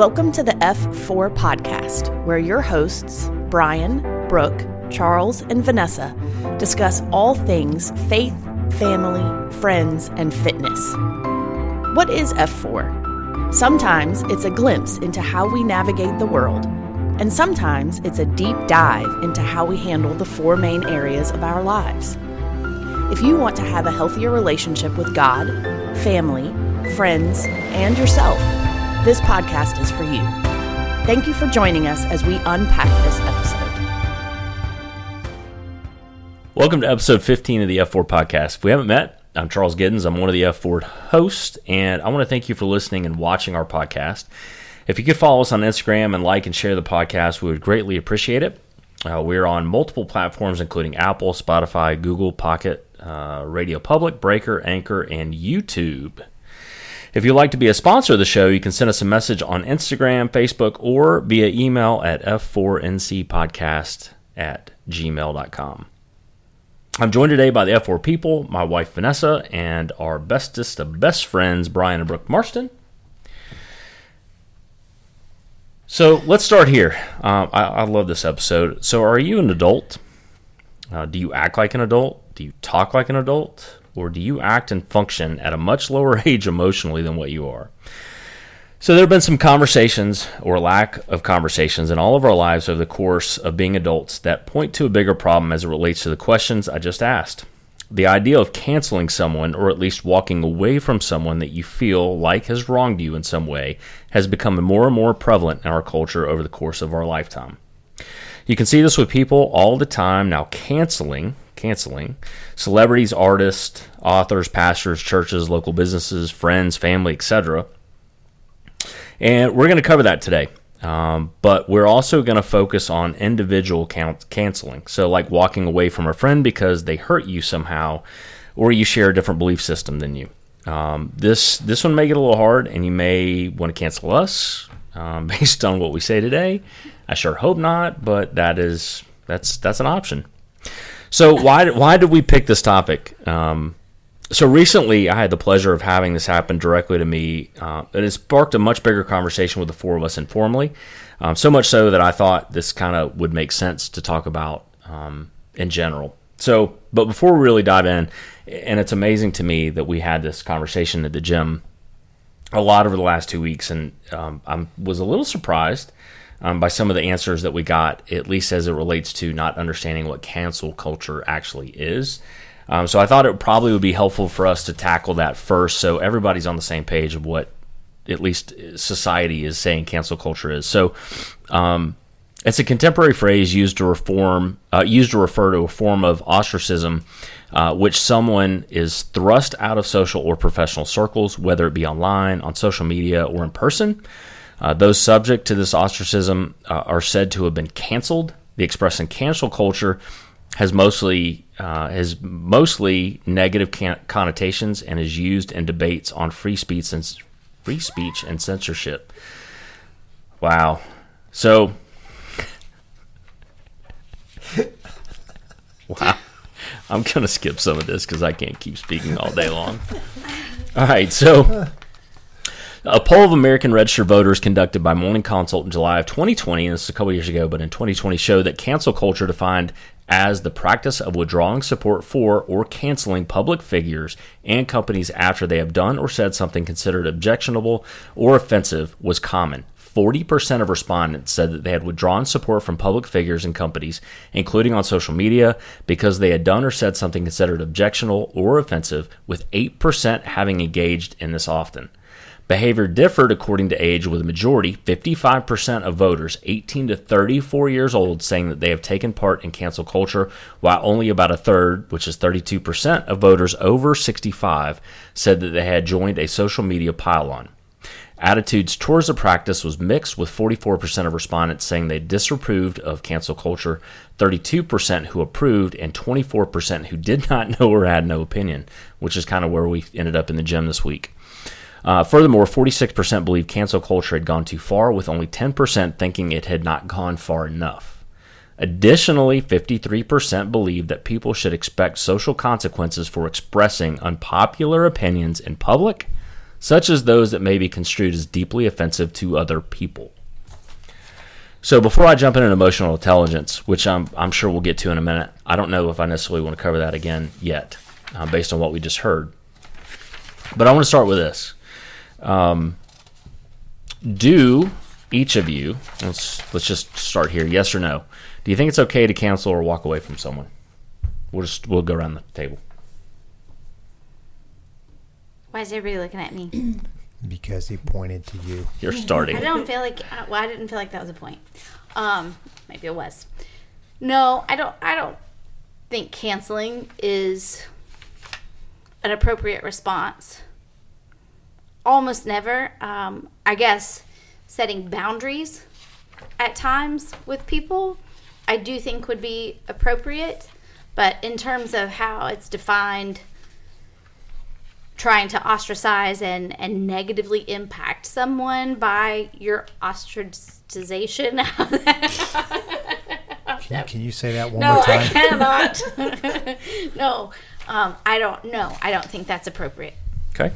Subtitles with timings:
[0.00, 6.16] Welcome to the F4 podcast, where your hosts, Brian, Brooke, Charles, and Vanessa,
[6.58, 8.32] discuss all things faith,
[8.78, 10.80] family, friends, and fitness.
[11.94, 13.52] What is F4?
[13.52, 16.64] Sometimes it's a glimpse into how we navigate the world,
[17.20, 21.44] and sometimes it's a deep dive into how we handle the four main areas of
[21.44, 22.16] our lives.
[23.12, 25.46] If you want to have a healthier relationship with God,
[25.98, 26.48] family,
[26.94, 28.38] friends, and yourself,
[29.04, 30.20] this podcast is for you.
[31.06, 33.70] Thank you for joining us as we unpack this episode.
[36.54, 38.56] Welcome to episode 15 of the F4 podcast.
[38.56, 40.04] If we haven't met, I'm Charles Giddens.
[40.04, 43.16] I'm one of the F4 hosts, and I want to thank you for listening and
[43.16, 44.26] watching our podcast.
[44.86, 47.62] If you could follow us on Instagram and like and share the podcast, we would
[47.62, 48.60] greatly appreciate it.
[49.10, 55.00] Uh, we're on multiple platforms, including Apple, Spotify, Google, Pocket, uh, Radio Public, Breaker, Anchor,
[55.00, 56.22] and YouTube.
[57.12, 59.04] If you'd like to be a sponsor of the show, you can send us a
[59.04, 65.86] message on Instagram, Facebook, or via email at f4ncpodcast at gmail.com.
[66.98, 71.24] I'm joined today by the F4 people, my wife Vanessa, and our bestest of best
[71.24, 72.68] friends, Brian and Brooke Marston.
[75.86, 76.96] So let's start here.
[77.22, 78.84] Um, I, I, love this episode.
[78.84, 79.98] So, are you an adult?
[80.92, 82.34] Uh, do you act like an adult?
[82.34, 83.79] Do you talk like an adult?
[83.94, 87.48] Or do you act and function at a much lower age emotionally than what you
[87.48, 87.70] are?
[88.82, 92.66] So, there have been some conversations or lack of conversations in all of our lives
[92.66, 96.02] over the course of being adults that point to a bigger problem as it relates
[96.04, 97.44] to the questions I just asked
[97.90, 102.18] the idea of canceling someone or at least walking away from someone that you feel
[102.18, 103.78] like has wronged you in some way
[104.10, 107.56] has become more and more prevalent in our culture over the course of our lifetime.
[108.46, 112.16] You can see this with people all the time now canceling canceling
[112.56, 117.66] celebrities, artists, authors, pastors, churches, local businesses, friends, family, etc.
[119.20, 120.48] And we're going to cover that today.
[120.82, 124.86] Um, but we're also going to focus on individual count- canceling.
[124.86, 128.02] So, like walking away from a friend because they hurt you somehow,
[128.56, 130.30] or you share a different belief system than you.
[130.66, 134.10] Um, this this one may get a little hard, and you may want to cancel
[134.10, 136.62] us um, based on what we say today.
[137.06, 140.26] I sure hope not, but that is that's that's an option.
[141.10, 143.16] So why why did we pick this topic?
[143.26, 143.74] Um,
[144.32, 148.04] so recently, I had the pleasure of having this happen directly to me, uh, and
[148.04, 150.72] it sparked a much bigger conversation with the four of us informally.
[151.20, 154.26] Um, so much so that I thought this kind of would make sense to talk
[154.26, 156.16] about um, in general.
[156.36, 158.08] So, but before we really dive in,
[158.46, 161.62] and it's amazing to me that we had this conversation at the gym
[162.52, 165.92] a lot over the last two weeks, and um, I was a little surprised
[166.42, 169.32] um, by some of the answers that we got, at least as it relates to
[169.32, 172.20] not understanding what cancel culture actually is.
[172.68, 175.78] Um, so I thought it probably would be helpful for us to tackle that first,
[175.78, 177.50] so everybody's on the same page of what
[178.08, 180.66] at least society is saying cancel culture is.
[180.66, 180.94] So
[181.50, 181.96] um,
[182.44, 186.22] it's a contemporary phrase used to reform, uh, used to refer to a form of
[186.26, 187.04] ostracism,
[187.52, 192.40] uh, which someone is thrust out of social or professional circles, whether it be online,
[192.40, 194.00] on social media, or in person.
[194.60, 198.34] Uh, those subject to this ostracism uh, are said to have been canceled.
[198.56, 199.98] The expression cancel culture
[200.56, 206.56] has mostly uh, has mostly negative can- connotations and is used in debates on free
[206.56, 207.06] speech and
[207.62, 209.12] free speech and censorship.
[210.40, 210.80] Wow.
[211.30, 211.72] So
[215.88, 216.18] Wow.
[216.88, 219.80] I'm going to skip some of this cuz I can't keep speaking all day long.
[220.76, 221.66] All right, so
[222.84, 226.72] a poll of American registered voters conducted by Morning Consult in July of 2020, and
[226.72, 229.72] this is a couple years ago, but in 2020 showed that cancel culture defined
[230.08, 235.58] as the practice of withdrawing support for or canceling public figures and companies after they
[235.58, 237.84] have done or said something considered objectionable
[238.16, 239.64] or offensive was common.
[239.78, 244.00] 40% of respondents said that they had withdrawn support from public figures and companies,
[244.32, 245.56] including on social media,
[245.86, 251.16] because they had done or said something considered objectionable or offensive, with 8% having engaged
[251.18, 251.90] in this often.
[252.50, 257.94] Behavior differed according to age, with a majority, 55% of voters 18 to 34 years
[257.94, 261.88] old, saying that they have taken part in cancel culture, while only about a third,
[261.92, 264.80] which is 32%, of voters over 65
[265.14, 267.50] said that they had joined a social media pile-on.
[268.18, 273.36] Attitudes towards the practice was mixed, with 44% of respondents saying they disapproved of cancel
[273.36, 273.80] culture,
[274.18, 278.66] 32% who approved, and 24% who did not know or had no opinion,
[278.98, 281.14] which is kind of where we ended up in the gym this week.
[281.84, 286.46] Uh, furthermore, 46% believe cancel culture had gone too far, with only 10% thinking it
[286.46, 288.04] had not gone far enough.
[288.58, 296.08] Additionally, 53% believe that people should expect social consequences for expressing unpopular opinions in public,
[296.58, 300.12] such as those that may be construed as deeply offensive to other people.
[301.62, 304.98] So before I jump into emotional intelligence, which I'm, I'm sure we'll get to in
[304.98, 307.78] a minute, I don't know if I necessarily want to cover that again yet,
[308.14, 309.32] uh, based on what we just heard.
[310.54, 311.54] But I want to start with this.
[312.20, 312.76] Um,
[314.02, 314.70] do
[315.12, 318.04] each of you let's let's just start here yes or no
[318.44, 320.46] do you think it's okay to cancel or walk away from someone
[321.32, 322.58] we'll just we'll go around the table
[325.50, 326.76] Why is everybody looking at me?
[327.28, 328.66] because he pointed to you.
[328.80, 331.14] you're starting I don't feel like uh, well, I didn't feel like that was a
[331.14, 331.38] point.
[331.96, 332.36] Um,
[332.68, 333.26] maybe it was.
[334.00, 334.74] No, I don't.
[334.80, 335.16] I don't
[335.90, 337.66] think canceling is
[339.02, 340.40] an appropriate response.
[341.90, 342.70] Almost never.
[342.80, 344.04] Um, I guess
[344.46, 345.66] setting boundaries
[346.38, 347.96] at times with people,
[348.46, 350.48] I do think would be appropriate.
[350.94, 353.22] But in terms of how it's defined,
[354.96, 361.44] trying to ostracize and, and negatively impact someone by your ostracization.
[363.62, 365.08] Can, can you say that one no, more I time?
[365.08, 365.82] cannot.
[366.96, 367.32] no,
[367.68, 368.44] um, I don't.
[368.44, 369.94] No, I don't think that's appropriate.
[370.34, 370.52] okay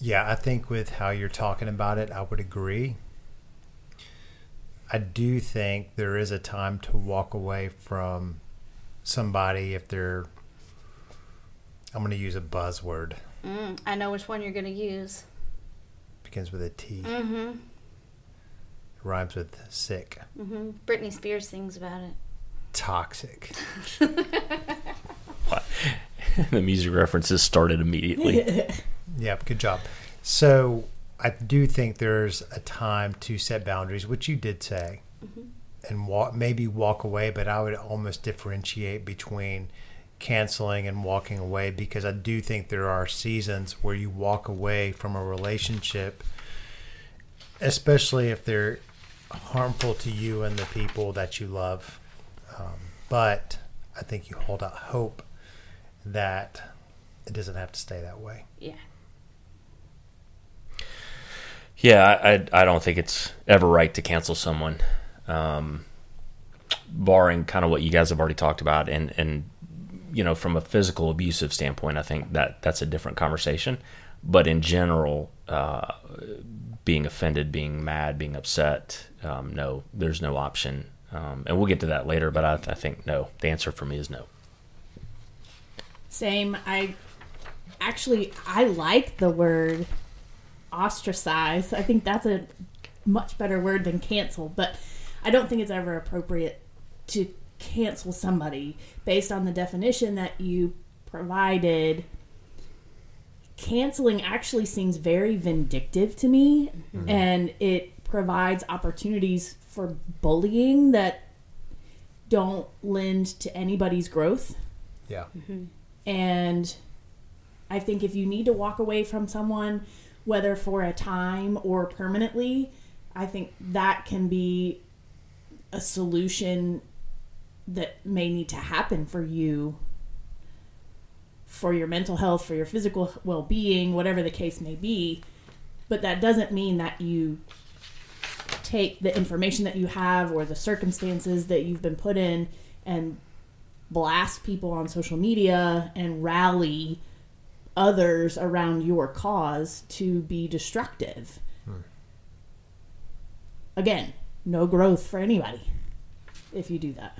[0.00, 2.96] Yeah, I think with how you're talking about it, I would agree.
[4.92, 8.40] I do think there is a time to walk away from
[9.02, 10.26] somebody if they're.
[11.94, 13.14] I'm going to use a buzzword.
[13.44, 15.24] Mm, I know which one you're going to use.
[16.22, 17.02] Begins with a T.
[17.04, 17.58] Mm-hmm.
[19.02, 20.20] Rhymes with sick.
[20.38, 20.70] Mm-hmm.
[20.86, 22.12] Britney Spears sings about it.
[22.72, 23.50] Toxic.
[26.50, 28.66] the music references started immediately
[29.18, 29.80] Yep, good job.
[30.22, 30.84] So
[31.20, 35.02] I do think there's a time to set boundaries, which you did say,
[35.88, 37.30] and walk, maybe walk away.
[37.30, 39.68] But I would almost differentiate between
[40.18, 44.92] canceling and walking away because I do think there are seasons where you walk away
[44.92, 46.24] from a relationship,
[47.60, 48.78] especially if they're
[49.30, 52.00] harmful to you and the people that you love.
[52.58, 52.74] Um,
[53.08, 53.58] but
[53.96, 55.22] I think you hold out hope
[56.04, 56.62] that
[57.26, 58.44] it doesn't have to stay that way.
[58.58, 58.74] Yeah.
[61.78, 62.06] Yeah
[62.52, 64.78] I, I, don't think it's ever right to cancel someone
[65.26, 65.84] um,
[66.90, 69.44] barring kind of what you guys have already talked about and and
[70.12, 73.78] you know from a physical abusive standpoint i think that that's a different conversation.
[74.24, 75.92] But in general uh,
[76.84, 80.90] being offended being mad being upset um, no there's no option.
[81.10, 83.28] Um, and we'll get to that later but I, I think no.
[83.40, 84.24] The answer for me is no.
[86.08, 86.56] Same.
[86.66, 86.94] I
[87.80, 89.86] actually I like the word
[90.78, 91.72] ostracize.
[91.72, 92.46] I think that's a
[93.04, 94.76] much better word than cancel, but
[95.24, 96.62] I don't think it's ever appropriate
[97.08, 100.74] to cancel somebody based on the definition that you
[101.06, 102.04] provided.
[103.56, 107.08] Canceling actually seems very vindictive to me, mm-hmm.
[107.08, 111.22] and it provides opportunities for bullying that
[112.28, 114.54] don't lend to anybody's growth.
[115.08, 115.24] Yeah.
[115.36, 115.64] Mm-hmm.
[116.06, 116.74] And
[117.70, 119.84] I think if you need to walk away from someone,
[120.28, 122.70] whether for a time or permanently,
[123.16, 124.78] I think that can be
[125.72, 126.82] a solution
[127.66, 129.78] that may need to happen for you
[131.46, 135.22] for your mental health, for your physical well being, whatever the case may be.
[135.88, 137.38] But that doesn't mean that you
[138.62, 142.48] take the information that you have or the circumstances that you've been put in
[142.84, 143.16] and
[143.90, 146.98] blast people on social media and rally
[147.78, 151.38] others around your cause to be destructive.
[153.76, 154.12] Again,
[154.44, 155.60] no growth for anybody
[156.52, 157.18] if you do that.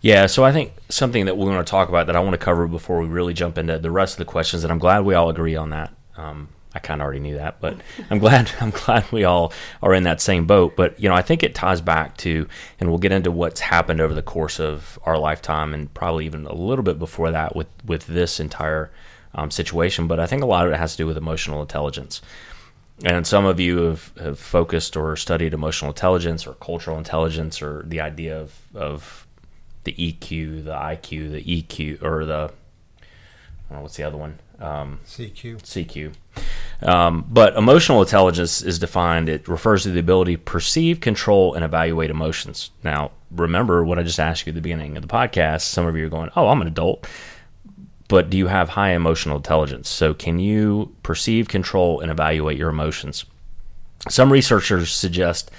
[0.00, 2.38] Yeah, so I think something that we're going to talk about that I want to
[2.38, 5.14] cover before we really jump into the rest of the questions, and I'm glad we
[5.14, 5.94] all agree on that.
[6.16, 7.76] Um, I kind of already knew that, but
[8.10, 9.52] I'm glad I'm glad we all
[9.82, 10.74] are in that same boat.
[10.76, 12.48] But you know, I think it ties back to,
[12.80, 16.46] and we'll get into what's happened over the course of our lifetime, and probably even
[16.46, 18.90] a little bit before that with with this entire
[19.34, 20.06] um, situation.
[20.06, 22.22] But I think a lot of it has to do with emotional intelligence.
[23.04, 27.82] And some of you have, have focused or studied emotional intelligence or cultural intelligence or
[27.84, 29.26] the idea of, of
[29.84, 32.52] the EQ, the IQ, the EQ, or the,
[33.00, 34.38] I don't know, what's the other one?
[34.60, 35.62] Um, CQ.
[35.62, 36.12] CQ.
[36.82, 41.64] Um, but emotional intelligence is defined, it refers to the ability to perceive, control, and
[41.64, 42.70] evaluate emotions.
[42.82, 45.62] Now, remember what I just asked you at the beginning of the podcast.
[45.62, 47.06] Some of you are going, oh, I'm an adult.
[48.08, 49.88] But do you have high emotional intelligence?
[49.88, 53.24] So, can you perceive, control, and evaluate your emotions?
[54.08, 55.50] Some researchers suggest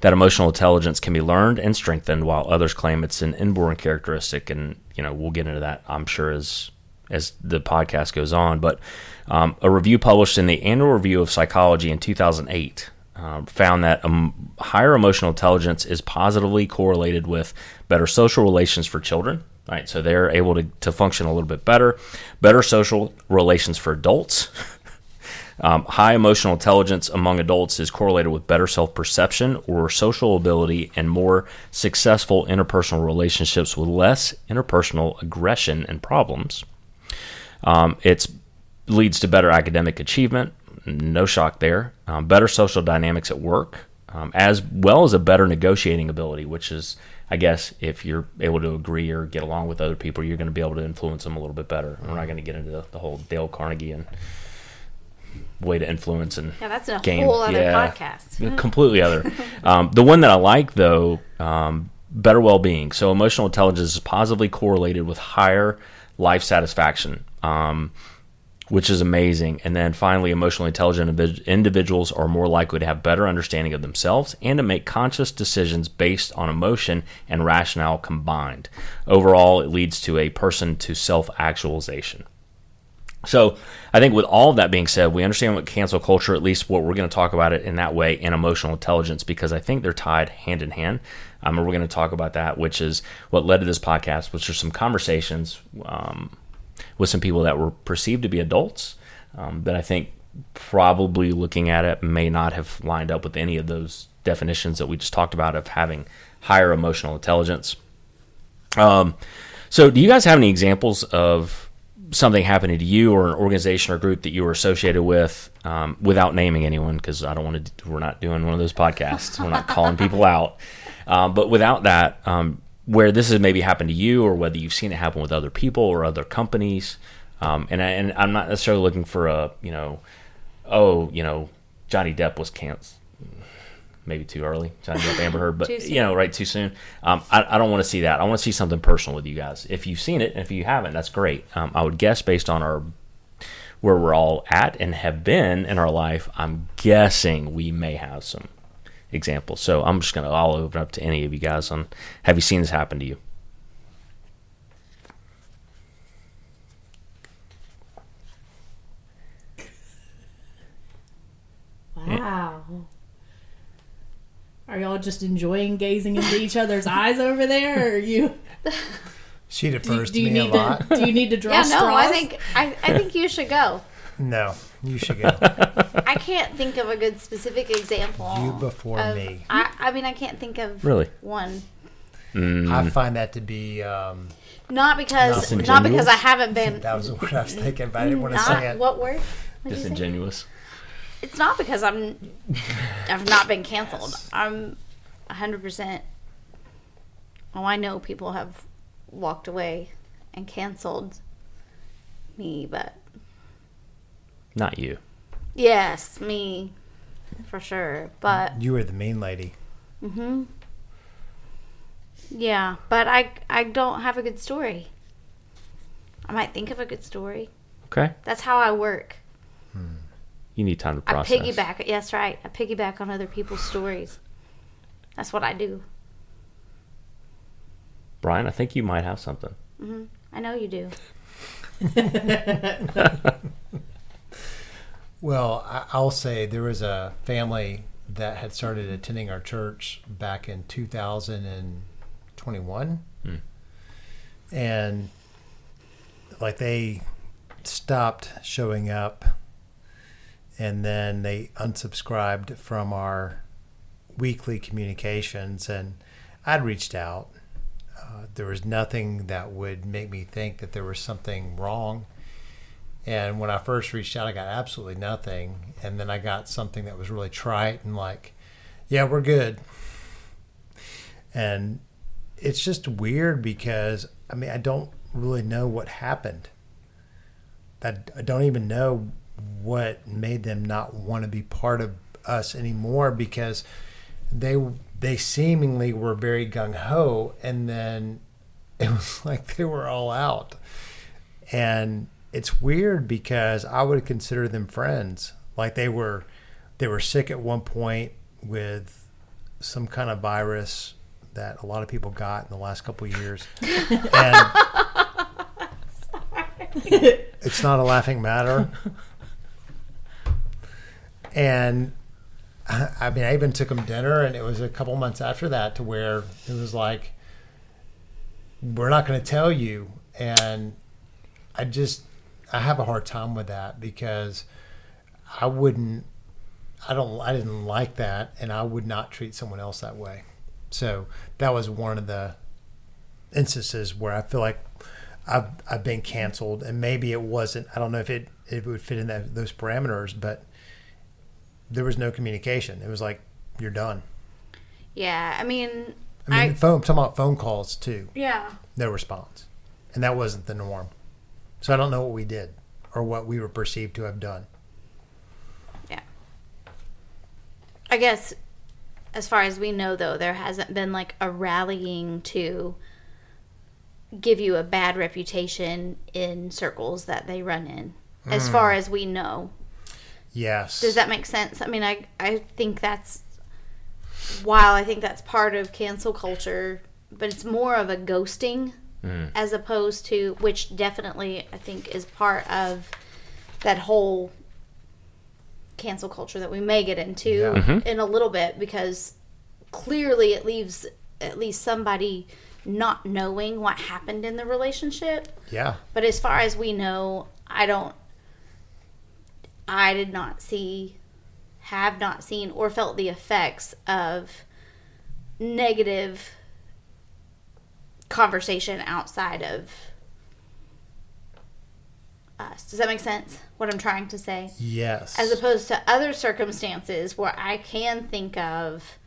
[0.00, 4.48] that emotional intelligence can be learned and strengthened, while others claim it's an inborn characteristic.
[4.48, 6.70] And you know, we'll get into that, I'm sure, as
[7.10, 8.60] as the podcast goes on.
[8.60, 8.78] But
[9.28, 14.04] um, a review published in the Annual Review of Psychology in 2008 um, found that
[14.04, 17.52] um, higher emotional intelligence is positively correlated with
[17.88, 19.44] better social relations for children.
[19.68, 21.98] Right, so they're able to, to function a little bit better,
[22.40, 24.48] better social relations for adults.
[25.60, 30.92] Um, high emotional intelligence among adults is correlated with better self perception or social ability
[30.94, 36.64] and more successful interpersonal relationships with less interpersonal aggression and problems.
[37.64, 38.28] Um, it
[38.88, 40.52] leads to better academic achievement,
[40.86, 45.46] no shock there, um, better social dynamics at work, um, as well as a better
[45.46, 46.96] negotiating ability, which is,
[47.30, 50.46] I guess, if you're able to agree or get along with other people, you're going
[50.46, 51.98] to be able to influence them a little bit better.
[52.02, 54.06] We're not going to get into the, the whole Dale Carnegie and
[55.60, 57.24] way to influence and Yeah, that's a game.
[57.26, 57.90] whole other Yeah.
[57.90, 58.56] podcast.
[58.58, 59.30] completely other.
[59.64, 62.92] Um, the one that I like though, um, better well-being.
[62.92, 65.78] So emotional intelligence is positively correlated with higher
[66.16, 67.90] life satisfaction, um,
[68.68, 69.60] which is amazing.
[69.64, 74.36] And then finally, emotionally intelligent individuals are more likely to have better understanding of themselves
[74.42, 78.68] and to make conscious decisions based on emotion and rationale combined.
[79.06, 82.24] Overall, it leads to a person to self-actualization.
[83.26, 83.56] So
[83.92, 86.70] I think with all of that being said, we understand what cancel culture, at least
[86.70, 89.58] what we're going to talk about it in that way, and emotional intelligence, because I
[89.58, 91.00] think they're tied hand in hand.
[91.42, 94.32] Um, and we're going to talk about that, which is what led to this podcast,
[94.32, 96.36] which are some conversations um,
[96.96, 98.96] with some people that were perceived to be adults
[99.36, 100.10] um, that I think
[100.54, 104.86] probably looking at it may not have lined up with any of those definitions that
[104.86, 106.06] we just talked about of having
[106.40, 107.76] higher emotional intelligence.
[108.76, 109.14] Um,
[109.70, 111.70] so, do you guys have any examples of
[112.10, 115.96] something happening to you or an organization or group that you were associated with um,
[116.00, 116.96] without naming anyone?
[116.96, 117.88] Because I don't want to.
[117.88, 119.42] We're not doing one of those podcasts.
[119.42, 120.58] we're not calling people out.
[121.06, 124.74] Um, but without that, um, where this has maybe happened to you, or whether you've
[124.74, 126.96] seen it happen with other people or other companies,
[127.40, 130.00] um, and I, and I'm not necessarily looking for a you know,
[130.66, 131.50] oh you know,
[131.88, 132.98] Johnny Depp was canceled
[134.08, 134.72] maybe too early.
[134.82, 136.72] Johnny Depp, Amber Heard, but you know, right too soon.
[137.02, 138.20] Um, I, I don't want to see that.
[138.20, 139.66] I want to see something personal with you guys.
[139.68, 141.44] If you've seen it, and if you haven't, that's great.
[141.54, 142.82] Um, I would guess based on our
[143.80, 148.24] where we're all at and have been in our life, I'm guessing we may have
[148.24, 148.48] some
[149.12, 149.60] examples.
[149.60, 151.88] So I'm just gonna I'll open up to any of you guys on
[152.24, 153.16] have you seen this happen to you?
[161.96, 162.62] Wow.
[164.68, 168.34] Are y'all just enjoying gazing into each other's eyes over there, or are you?
[169.48, 170.88] She Do you, defers do to you me a need lot.
[170.90, 170.96] to?
[170.96, 171.82] Do you need to draw Yeah, straws?
[171.82, 173.80] no, I think I, I think you should go.
[174.18, 175.28] No, you should go.
[175.40, 178.34] I can't think of a good specific example.
[178.40, 179.44] You before of- me.
[179.48, 181.08] I, I mean, I can't think of Really?
[181.20, 181.62] one.
[182.34, 183.82] I find that to be.
[183.82, 184.28] Um,
[184.70, 185.82] Not because not Disingenuous?
[185.90, 186.80] because I haven't been.
[186.80, 188.78] that was the word I was thinking, but I didn't want to say it.
[188.78, 189.20] what word?
[189.62, 189.88] What'd you say?
[189.90, 190.44] Disingenuous.
[191.22, 192.16] It's not because I'm.
[193.08, 194.14] I've not been canceled.
[194.32, 194.76] I'm,
[195.30, 196.02] hundred percent.
[197.54, 198.62] Oh, I know people have
[199.10, 199.90] walked away
[200.34, 201.18] and canceled
[202.36, 202.94] me, but
[204.58, 204.98] Not you.
[205.54, 206.72] yes, me,
[207.44, 208.10] for sure.
[208.20, 209.54] But You were the main lady.
[210.02, 210.44] Mm-hmm.
[212.30, 214.88] Yeah, but I I don't have a good story.
[216.26, 217.48] I might think of a good story.
[217.86, 218.12] Okay.
[218.24, 219.16] That's how I work.
[220.54, 221.32] You need time to process.
[221.32, 221.56] I process.
[221.56, 221.86] piggyback.
[221.86, 222.36] Yes, right.
[222.42, 224.18] I piggyback on other people's stories.
[225.14, 225.84] That's what I do.
[228.20, 229.54] Brian, I think you might have something.
[229.80, 230.04] Mm-hmm.
[230.32, 230.90] I know you do.
[235.20, 240.62] Well, I'll say there was a family that had started attending our church back in
[240.68, 243.00] 2021.
[244.52, 245.10] And
[246.40, 247.02] like they
[247.64, 249.24] stopped showing up
[250.58, 253.42] and then they unsubscribed from our
[254.16, 255.68] weekly communications.
[255.68, 255.94] And
[256.46, 257.28] I'd reached out.
[258.00, 262.06] Uh, there was nothing that would make me think that there was something wrong.
[263.06, 265.74] And when I first reached out, I got absolutely nothing.
[265.82, 268.34] And then I got something that was really trite and like,
[268.88, 269.60] yeah, we're good.
[271.32, 271.80] And
[272.36, 276.48] it's just weird because, I mean, I don't really know what happened.
[277.82, 277.92] I,
[278.24, 279.10] don't even know
[279.62, 281.94] what made them not want to be part of
[282.26, 283.64] us anymore because
[284.32, 284.56] they
[284.98, 288.20] they seemingly were very gung ho and then
[288.80, 290.54] it was like they were all out
[291.52, 295.32] and it's weird because I would consider them friends.
[295.56, 296.24] Like they were,
[296.78, 299.06] they were sick at one point with
[299.60, 300.94] some kind of virus
[301.34, 304.36] that a lot of people got in the last couple of years, and
[306.84, 308.70] it's not a laughing matter.
[311.34, 311.92] And
[312.68, 315.48] I I mean, I even took them dinner, and it was a couple months after
[315.48, 317.12] that to where it was like,
[318.62, 319.92] we're not going to tell you.
[320.18, 320.74] And
[321.54, 322.02] I just,
[322.52, 324.44] I have a hard time with that because
[325.40, 326.04] I wouldn't,
[326.88, 330.22] I don't, I didn't like that, and I would not treat someone else that way.
[330.70, 331.06] So
[331.38, 332.36] that was one of the
[333.34, 334.64] instances where I feel like
[335.26, 337.66] I've I've been canceled, and maybe it wasn't.
[337.74, 340.44] I don't know if it it would fit in that, those parameters, but
[341.70, 342.80] there was no communication.
[342.82, 343.20] It was like
[343.58, 344.02] you're done.
[344.94, 345.70] Yeah, I mean,
[346.26, 346.76] I mean, I- phone.
[346.76, 348.08] I'm talking about phone calls too.
[348.14, 348.52] yeah.
[348.76, 349.46] No response,
[349.94, 350.88] and that wasn't the norm.
[351.60, 352.54] So I don't know what we did
[352.94, 354.46] or what we were perceived to have done.
[355.90, 356.00] Yeah.
[357.90, 358.34] I guess
[359.14, 362.74] as far as we know though, there hasn't been like a rallying to
[364.20, 367.94] give you a bad reputation in circles that they run in.
[368.26, 368.52] As hmm.
[368.52, 369.50] far as we know.
[370.32, 370.80] Yes.
[370.80, 371.62] Does that make sense?
[371.62, 373.22] I mean, I I think that's
[374.44, 378.72] while I think that's part of cancel culture, but it's more of a ghosting
[379.04, 379.28] Mm-hmm.
[379.36, 382.90] as opposed to which definitely I think is part of
[383.60, 384.32] that whole
[385.76, 387.52] cancel culture that we may get into Yeah.
[387.52, 387.86] Mm-hmm.
[387.86, 389.14] in a little bit because
[389.70, 390.84] clearly it leaves
[391.20, 392.26] at least somebody
[392.64, 395.28] not knowing what happened in the relationship.
[395.50, 395.76] Yeah.
[395.94, 397.94] But as far as we know, I don't.
[399.68, 400.96] I did not see,
[401.60, 404.44] have not seen, or felt the effects of
[405.38, 406.30] negative
[408.08, 409.70] conversation outside of
[412.38, 412.70] us.
[412.70, 413.38] Does that make sense?
[413.56, 414.50] What I'm trying to say?
[414.58, 415.18] Yes.
[415.18, 418.98] As opposed to other circumstances where I can think of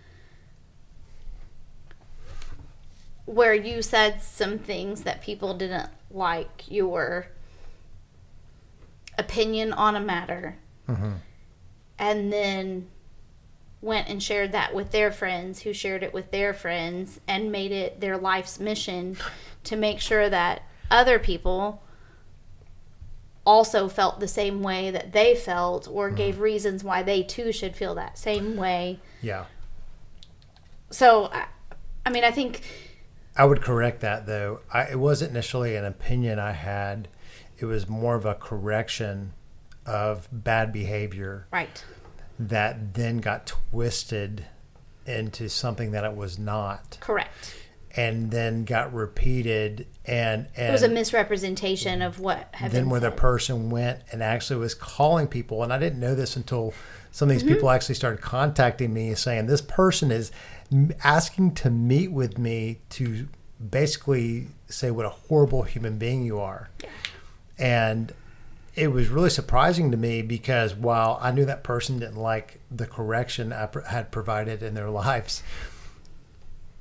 [3.26, 7.28] where you said some things that people didn't like your
[9.18, 10.58] opinion on a matter
[10.90, 11.14] mm-hmm.
[12.00, 12.88] and then
[13.82, 17.72] went and shared that with their friends who shared it with their friends and made
[17.72, 19.18] it their life's mission
[19.64, 21.82] to make sure that other people
[23.44, 26.18] also felt the same way that they felt or mm-hmm.
[26.18, 29.00] gave reasons why they too should feel that same way.
[29.22, 29.46] yeah.
[30.92, 31.46] So I,
[32.06, 32.62] I mean I think
[33.36, 34.60] I would correct that though.
[34.72, 37.08] I, it wasn't initially an opinion I had.
[37.58, 39.34] It was more of a correction
[39.86, 41.84] of bad behavior right.
[42.50, 44.46] That then got twisted
[45.06, 47.56] into something that it was not, Correct.
[47.96, 49.88] and then got repeated.
[50.06, 54.22] And and It was a misrepresentation of what had then where the person went and
[54.24, 56.74] actually was calling people, and I didn't know this until
[57.12, 57.54] some of these Mm-hmm.
[57.56, 60.32] people actually started contacting me saying this person is
[61.04, 63.28] asking to meet with me to
[63.70, 66.70] basically say what a horrible human being you are.
[67.60, 68.14] And
[68.76, 72.88] it was really surprising to me because while I knew that person didn't like the
[72.88, 75.44] correction I pr- had provided in their lives,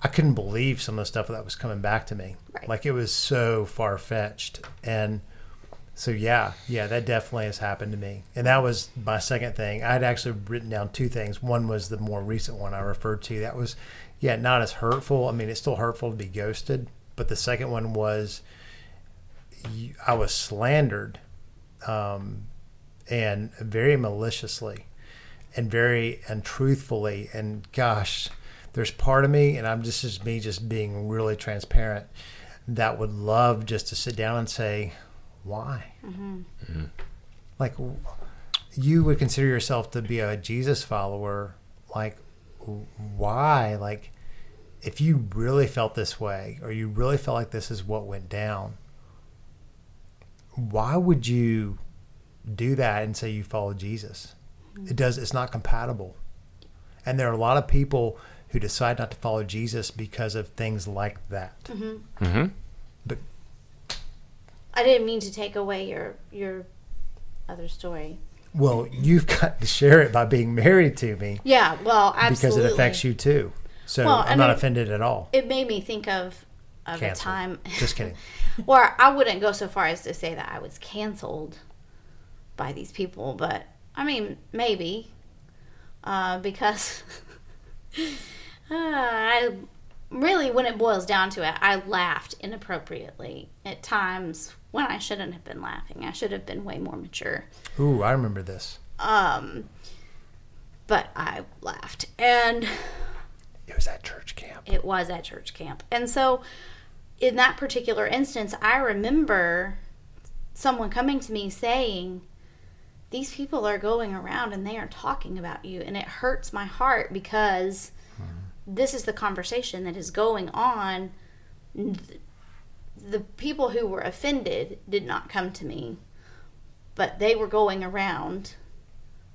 [0.02, 2.36] I couldn't believe some of the stuff that was coming back to me.
[2.52, 2.68] Right.
[2.68, 4.60] Like it was so far fetched.
[4.84, 5.20] And
[5.94, 8.22] so, yeah, yeah, that definitely has happened to me.
[8.34, 9.82] And that was my second thing.
[9.82, 11.42] I had actually written down two things.
[11.42, 13.40] One was the more recent one I referred to.
[13.40, 13.76] That was,
[14.20, 15.28] yeah, not as hurtful.
[15.28, 16.88] I mean, it's still hurtful to be ghosted.
[17.16, 18.42] But the second one was
[20.06, 21.18] I was slandered
[21.86, 22.46] um,
[23.08, 24.86] and very maliciously
[25.56, 27.28] and very untruthfully.
[27.32, 28.28] And gosh,
[28.72, 32.06] there's part of me, and I'm just as me just being really transparent,
[32.68, 34.92] that would love just to sit down and say,
[35.42, 35.92] why?
[37.58, 37.74] Like,
[38.76, 41.54] you would consider yourself to be a Jesus follower.
[41.94, 42.16] Like,
[43.16, 43.74] why?
[43.74, 44.12] Like,
[44.82, 48.28] if you really felt this way, or you really felt like this is what went
[48.28, 48.74] down,
[50.54, 51.78] why would you
[52.54, 54.34] do that and say you follow Jesus?
[54.86, 55.18] It does.
[55.18, 56.16] It's not compatible.
[57.04, 60.48] And there are a lot of people who decide not to follow Jesus because of
[60.48, 61.62] things like that.
[61.64, 62.46] Mm-hmm.
[63.06, 63.18] But
[64.74, 66.66] I didn't mean to take away your your
[67.48, 68.18] other story.
[68.54, 72.64] well, you've got to share it by being married to me Yeah, well, because it
[72.64, 73.52] affects you too.
[73.86, 75.28] So Well, I'm and not it- offended at all.
[75.32, 76.44] It made me think of
[76.86, 77.58] of a time.
[77.78, 78.14] Just kidding.
[78.66, 81.56] Or I wouldn't go so far as to say that I was canceled
[82.56, 83.64] by these people, but
[83.96, 85.10] I mean maybe
[86.04, 87.02] uh, because
[87.98, 88.02] uh,
[88.70, 89.54] I
[90.10, 95.32] really, when it boils down to it, I laughed inappropriately at times when I shouldn't
[95.32, 96.04] have been laughing.
[96.04, 97.44] I should have been way more mature.
[97.78, 98.78] Ooh, I remember this.
[98.98, 99.68] Um,
[100.86, 102.64] but I laughed, and
[103.66, 104.62] It was at church camp.
[104.66, 105.82] it was at church camp.
[105.90, 106.42] And so,
[107.20, 109.78] in that particular instance, I remember
[110.54, 112.22] someone coming to me saying,
[113.10, 115.82] These people are going around and they are talking about you.
[115.82, 118.24] And it hurts my heart because hmm.
[118.66, 121.12] this is the conversation that is going on.
[121.74, 125.98] The people who were offended did not come to me,
[126.94, 128.54] but they were going around,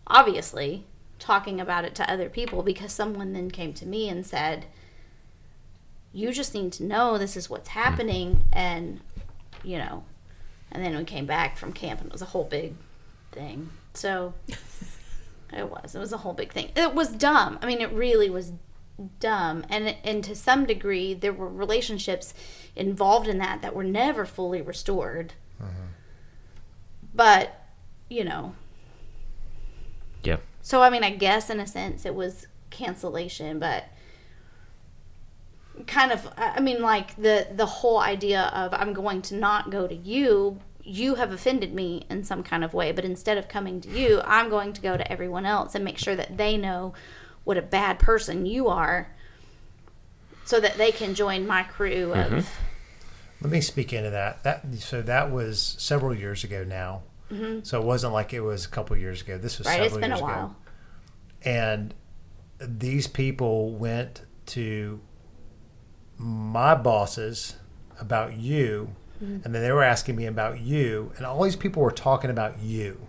[0.07, 0.85] obviously,
[1.17, 4.65] talking about it to other people because someone then came to me and said,
[6.15, 8.45] You just need to know this is what's happening.
[8.53, 9.01] And,
[9.63, 10.03] you know,
[10.71, 12.73] and then we came back from camp and it was a whole big
[13.33, 13.69] thing.
[13.93, 14.33] So
[15.53, 15.93] it was.
[15.93, 16.71] It was a whole big thing.
[16.75, 17.59] It was dumb.
[17.61, 18.53] I mean, it really was
[19.19, 19.65] dumb.
[19.69, 22.33] And and to some degree, there were relationships
[22.77, 25.33] involved in that that were never fully restored.
[25.61, 25.87] Mm-hmm.
[27.13, 27.61] But
[28.09, 28.55] you know,
[30.23, 30.37] Yeah.
[30.61, 33.85] so I mean, I guess in a sense it was cancellation, but
[35.87, 39.69] kind of I I mean like the the whole idea of I'm going to not
[39.71, 43.47] go to you, you have offended me in some kind of way, but instead of
[43.47, 46.57] coming to you, I'm going to go to everyone else and make sure that they
[46.57, 46.93] know
[47.43, 49.11] what a bad person you are
[50.45, 52.49] so that they can join my crew of
[53.41, 54.43] Let me speak into that.
[54.43, 57.03] That so that was several years ago now.
[57.63, 59.37] So it wasn't like it was a couple years ago.
[59.37, 59.81] This was Mm-hmm.
[59.81, 60.27] right, several it's been a years ago.
[60.27, 60.55] while.
[61.43, 61.93] and
[62.59, 65.01] these people went to
[66.17, 67.55] my bosses
[67.99, 68.89] about you
[69.23, 69.45] Mm-hmm.
[69.45, 72.59] and then they were asking me about you and all these people were talking about
[72.59, 72.99] you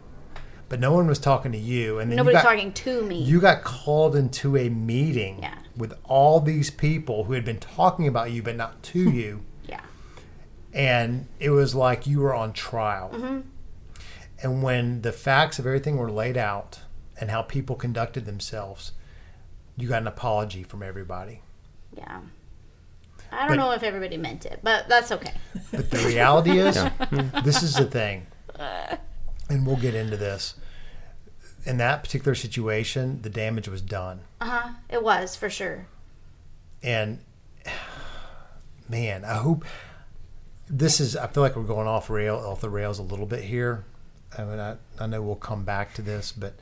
[0.68, 3.22] but no one was talking to you and then Nobody's you got, talking to me.
[3.22, 5.58] you got called into a meeting Yeah.
[5.76, 9.80] with all these people who had been talking about you but not to you yeah.
[10.72, 13.10] and it was like you were on trial.
[13.12, 13.40] Mm-hmm.
[14.44, 16.82] And when the facts of everything were laid out
[17.20, 18.92] and how people conducted themselves,
[19.76, 21.40] you got an apology from everybody.
[21.96, 22.20] Yeah.
[23.32, 25.32] I don't But- know if everybody meant it, but that's okay.
[25.72, 26.74] But the reality is,
[27.44, 28.26] this is the thing,
[28.58, 30.54] and we'll get into this.
[31.64, 34.20] In that particular situation, the damage was done.
[34.40, 34.68] Uh huh.
[34.88, 35.86] It was for sure.
[36.82, 37.18] And
[38.88, 39.64] man, I hope
[40.68, 41.16] this is.
[41.16, 43.84] I feel like we're going off rail off the rails a little bit here.
[44.38, 46.54] I mean, I, I know we'll come back to this, but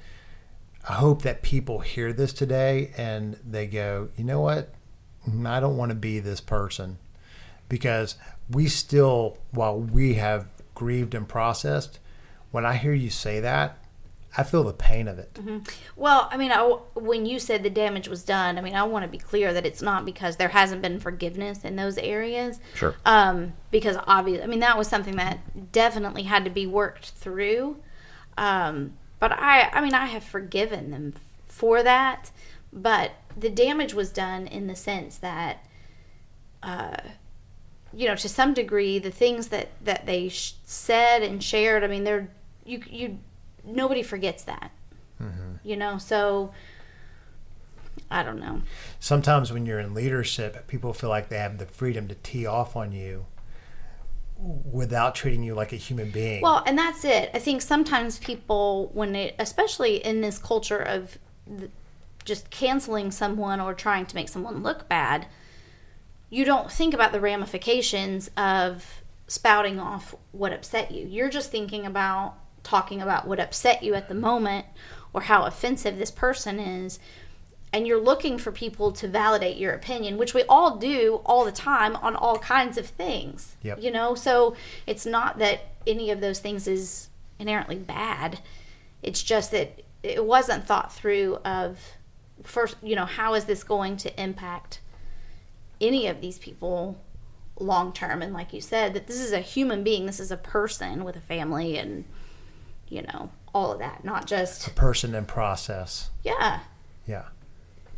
[0.89, 4.73] I hope that people hear this today and they go, you know what?
[5.47, 6.99] I don't want to be this person
[7.69, 8.17] because
[8.51, 11.99] we still, while we have grieved and processed,
[12.51, 13.79] when I hear you say that,
[14.37, 15.39] I feel the pain of it.
[15.95, 16.61] Well, I mean, I,
[16.95, 19.65] when you said the damage was done, I mean, I want to be clear that
[19.65, 22.59] it's not because there hasn't been forgiveness in those areas.
[22.75, 22.97] Sure.
[23.05, 27.77] Um, because obviously, I mean, that was something that definitely had to be worked through.
[28.37, 31.15] Um, but I, I mean, I have forgiven them
[31.47, 32.33] for that.
[32.75, 35.65] But the damage was done in the sense that,
[36.63, 36.97] uh,
[37.93, 41.85] you know, to some degree, the things that that they sh- said and shared.
[41.85, 42.29] I mean, they're
[42.65, 43.19] you you
[43.65, 44.73] nobody forgets that.
[45.63, 46.53] You know, so
[48.11, 48.61] I don't know.
[49.01, 52.77] sometimes when you're in leadership, people feel like they have the freedom to tee off
[52.77, 53.25] on you
[54.39, 56.43] without treating you like a human being.
[56.43, 57.31] Well, and that's it.
[57.33, 61.17] I think sometimes people, when it, especially in this culture of
[62.25, 65.27] just canceling someone or trying to make someone look bad,
[66.31, 71.07] you don't think about the ramifications of spouting off what upset you.
[71.07, 74.67] You're just thinking about talking about what upset you at the moment
[75.13, 76.99] or how offensive this person is.
[77.73, 81.53] And you're looking for people to validate your opinion, which we all do all the
[81.53, 83.57] time on all kinds of things.
[83.63, 83.83] Yep.
[83.83, 84.55] You know, so
[84.87, 87.09] it's not that any of those things is
[87.39, 88.39] inherently bad.
[89.03, 91.79] It's just that it wasn't thought through of
[92.43, 94.81] first, you know, how is this going to impact
[95.81, 97.01] any of these people
[97.61, 100.37] long term and like you said that this is a human being, this is a
[100.37, 102.05] person with a family and
[102.89, 106.11] you know, all of that, not just a person and process.
[106.23, 106.61] yeah.
[107.07, 107.25] Yeah.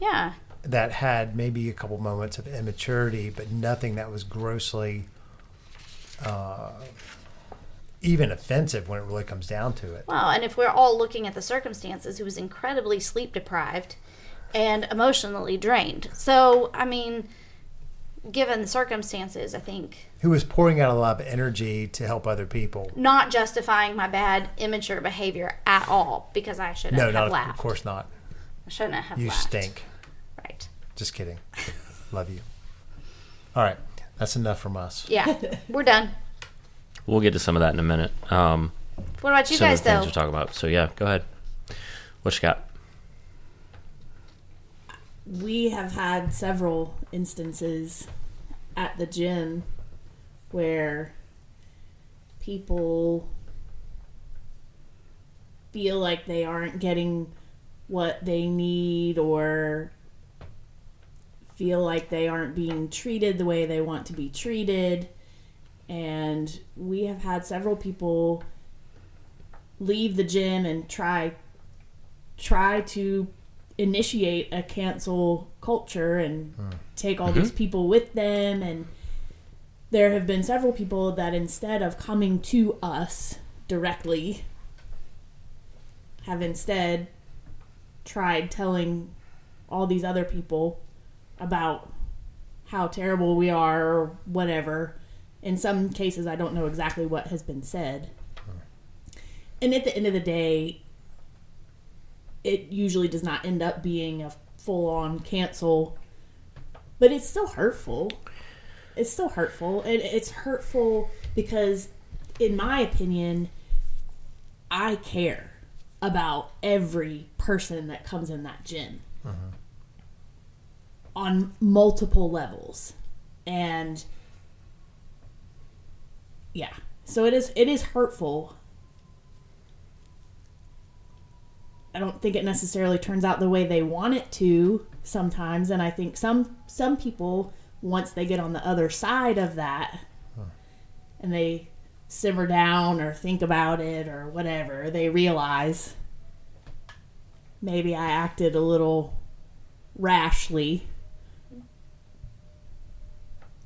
[0.01, 0.33] Yeah.
[0.63, 5.05] That had maybe a couple moments of immaturity, but nothing that was grossly
[6.25, 6.73] uh,
[8.03, 10.05] even offensive when it really comes down to it.
[10.07, 13.97] Well, and if we're all looking at the circumstances, he was incredibly sleep deprived
[14.55, 16.09] and emotionally drained.
[16.13, 17.29] So, I mean,
[18.31, 22.27] given the circumstances, I think Who was pouring out a lot of energy to help
[22.27, 22.91] other people.
[22.97, 27.33] not justifying my bad, immature behavior at all because I shouldn't No, have not of,
[27.33, 27.51] laughed.
[27.51, 28.07] of course not.
[28.67, 29.43] I shouldn't have You laughed.
[29.43, 29.83] stink.
[30.43, 30.69] Right.
[30.97, 31.39] Just kidding.
[32.13, 32.41] Love you.
[33.55, 33.77] All right.
[34.19, 35.07] That's enough from us.
[35.09, 35.37] Yeah.
[35.69, 36.11] We're done.
[37.07, 38.11] We'll get to some of that in a minute.
[38.33, 38.73] Um,
[39.21, 40.07] What about you some guys, of the things though?
[40.09, 40.55] we're talking about.
[40.55, 41.23] So yeah, go ahead.
[42.23, 42.69] What you got?
[45.27, 48.07] We have had several instances
[48.77, 49.65] at the gym
[50.53, 51.13] where
[52.39, 53.29] people
[55.73, 57.31] feel like they aren't getting
[57.89, 59.91] what they need or
[61.57, 65.09] feel like they aren't being treated the way they want to be treated.
[65.89, 68.45] And we have had several people
[69.81, 71.35] leave the gym and try
[72.37, 73.27] try to
[73.79, 76.71] initiate a cancel culture and hmm.
[76.95, 77.57] take all these mm-hmm.
[77.57, 78.87] people with them and
[79.91, 84.45] there have been several people that instead of coming to us directly
[86.25, 87.07] have instead
[88.05, 89.11] tried telling
[89.69, 90.81] all these other people
[91.39, 91.93] about
[92.67, 94.97] how terrible we are or whatever.
[95.43, 98.11] In some cases, I don't know exactly what has been said.
[98.39, 98.59] Hmm.
[99.63, 100.83] And at the end of the day,
[102.47, 105.99] it usually does not end up being a full on cancel,
[106.99, 108.11] but it's still hurtful.
[108.95, 109.83] It's still hurtful.
[109.83, 111.89] And it's hurtful because,
[112.39, 113.49] in my opinion,
[114.71, 115.53] I care
[116.01, 119.35] about every person that comes in that gym uh-huh.
[121.17, 122.93] on multiple levels.
[123.47, 124.05] And
[126.55, 126.73] yeah,
[127.05, 128.57] so it is it is hurtful.
[131.97, 135.81] I don't think it necessarily turns out the way they want it to sometimes and
[135.81, 140.01] I think some some people once they get on the other side of that
[141.21, 141.69] and they
[142.09, 145.95] simmer down or think about it or whatever, they realize
[147.61, 149.19] maybe I acted a little
[149.97, 150.87] rashly.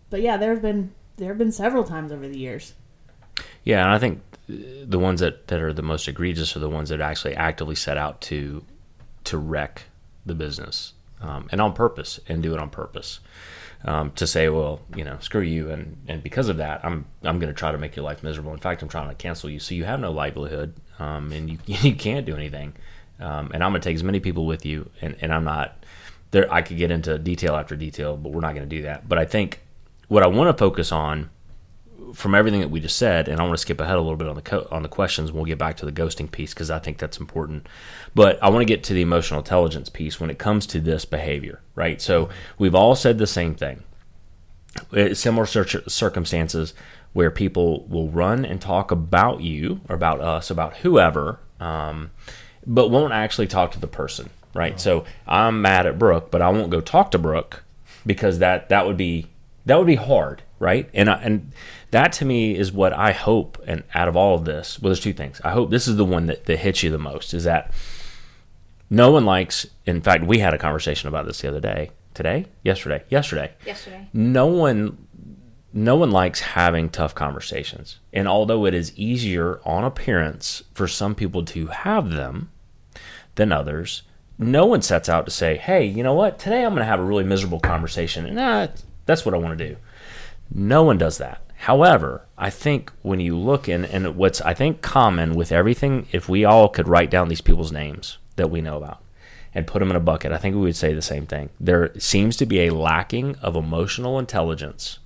[0.08, 2.74] But yeah, there have been there have been several times over the years.
[3.64, 4.22] Yeah, and I think
[4.84, 7.96] the ones that, that are the most egregious are the ones that actually actively set
[7.96, 8.64] out to
[9.24, 9.84] to wreck
[10.24, 13.20] the business, um, and on purpose, and do it on purpose.
[13.82, 17.38] Um, to say, well, you know, screw you, and, and because of that, I'm I'm
[17.38, 18.52] going to try to make your life miserable.
[18.52, 21.58] In fact, I'm trying to cancel you, so you have no livelihood, um, and you
[21.66, 22.74] you can't do anything.
[23.18, 25.84] Um, and I'm going to take as many people with you, and, and I'm not
[26.30, 26.52] there.
[26.52, 29.08] I could get into detail after detail, but we're not going to do that.
[29.08, 29.60] But I think
[30.08, 31.30] what I want to focus on
[32.14, 34.28] from everything that we just said, and I want to skip ahead a little bit
[34.28, 35.32] on the co- on the questions.
[35.32, 37.66] We'll get back to the ghosting piece because I think that's important.
[38.14, 41.04] But I want to get to the emotional intelligence piece when it comes to this
[41.04, 42.00] behavior, right?
[42.00, 43.82] So we've all said the same thing.
[44.92, 46.74] It's similar cir- circumstances
[47.12, 52.10] where people will run and talk about you or about us, about whoever, um,
[52.66, 54.78] but won't actually talk to the person, right?
[54.80, 57.64] So I'm mad at Brooke, but I won't go talk to Brooke
[58.06, 59.26] because that that would be
[59.66, 60.88] that would be hard, right?
[60.94, 61.52] And I, and
[61.90, 63.62] that to me is what I hope.
[63.66, 65.40] And out of all of this, well, there's two things.
[65.44, 67.34] I hope this is the one that, that hits you the most.
[67.34, 67.72] Is that
[68.88, 69.66] no one likes.
[69.86, 71.90] In fact, we had a conversation about this the other day.
[72.12, 73.52] Today, yesterday, yesterday.
[73.64, 74.08] Yesterday.
[74.12, 75.06] No one,
[75.72, 78.00] no one likes having tough conversations.
[78.12, 82.50] And although it is easier on appearance for some people to have them
[83.36, 84.02] than others,
[84.38, 86.38] no one sets out to say, "Hey, you know what?
[86.38, 88.66] Today I'm going to have a really miserable conversation." And nah,
[89.06, 89.76] that's what I want to do.
[90.52, 91.40] No one does that.
[91.64, 96.26] However, I think when you look in, and what's I think common with everything, if
[96.26, 99.02] we all could write down these people's names that we know about
[99.54, 101.50] and put them in a bucket, I think we would say the same thing.
[101.60, 105.00] There seems to be a lacking of emotional intelligence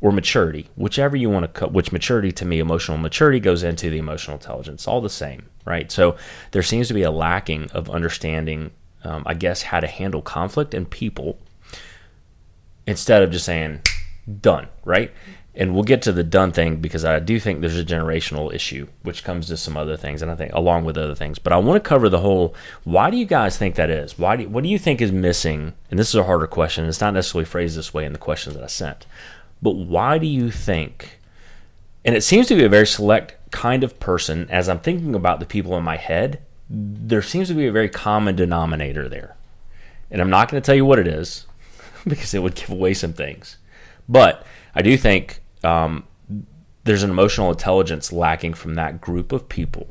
[0.00, 3.88] or maturity, whichever you want to, co- which maturity to me, emotional maturity goes into
[3.88, 5.92] the emotional intelligence, all the same, right?
[5.92, 6.16] So
[6.50, 8.72] there seems to be a lacking of understanding,
[9.04, 11.38] um, I guess, how to handle conflict and people
[12.84, 13.82] instead of just saying
[14.40, 15.12] done, right?
[15.54, 18.86] And we'll get to the done thing because I do think there's a generational issue,
[19.02, 21.38] which comes to some other things, and I think along with other things.
[21.38, 22.54] But I want to cover the whole.
[22.84, 24.18] Why do you guys think that is?
[24.18, 25.74] Why do what do you think is missing?
[25.90, 26.86] And this is a harder question.
[26.86, 29.04] It's not necessarily phrased this way in the questions that I sent,
[29.60, 31.18] but why do you think?
[32.02, 34.48] And it seems to be a very select kind of person.
[34.48, 37.90] As I'm thinking about the people in my head, there seems to be a very
[37.90, 39.36] common denominator there,
[40.10, 41.46] and I'm not going to tell you what it is
[42.08, 43.58] because it would give away some things.
[44.08, 46.04] But I do think um,
[46.84, 49.88] there's an emotional intelligence lacking from that group of people.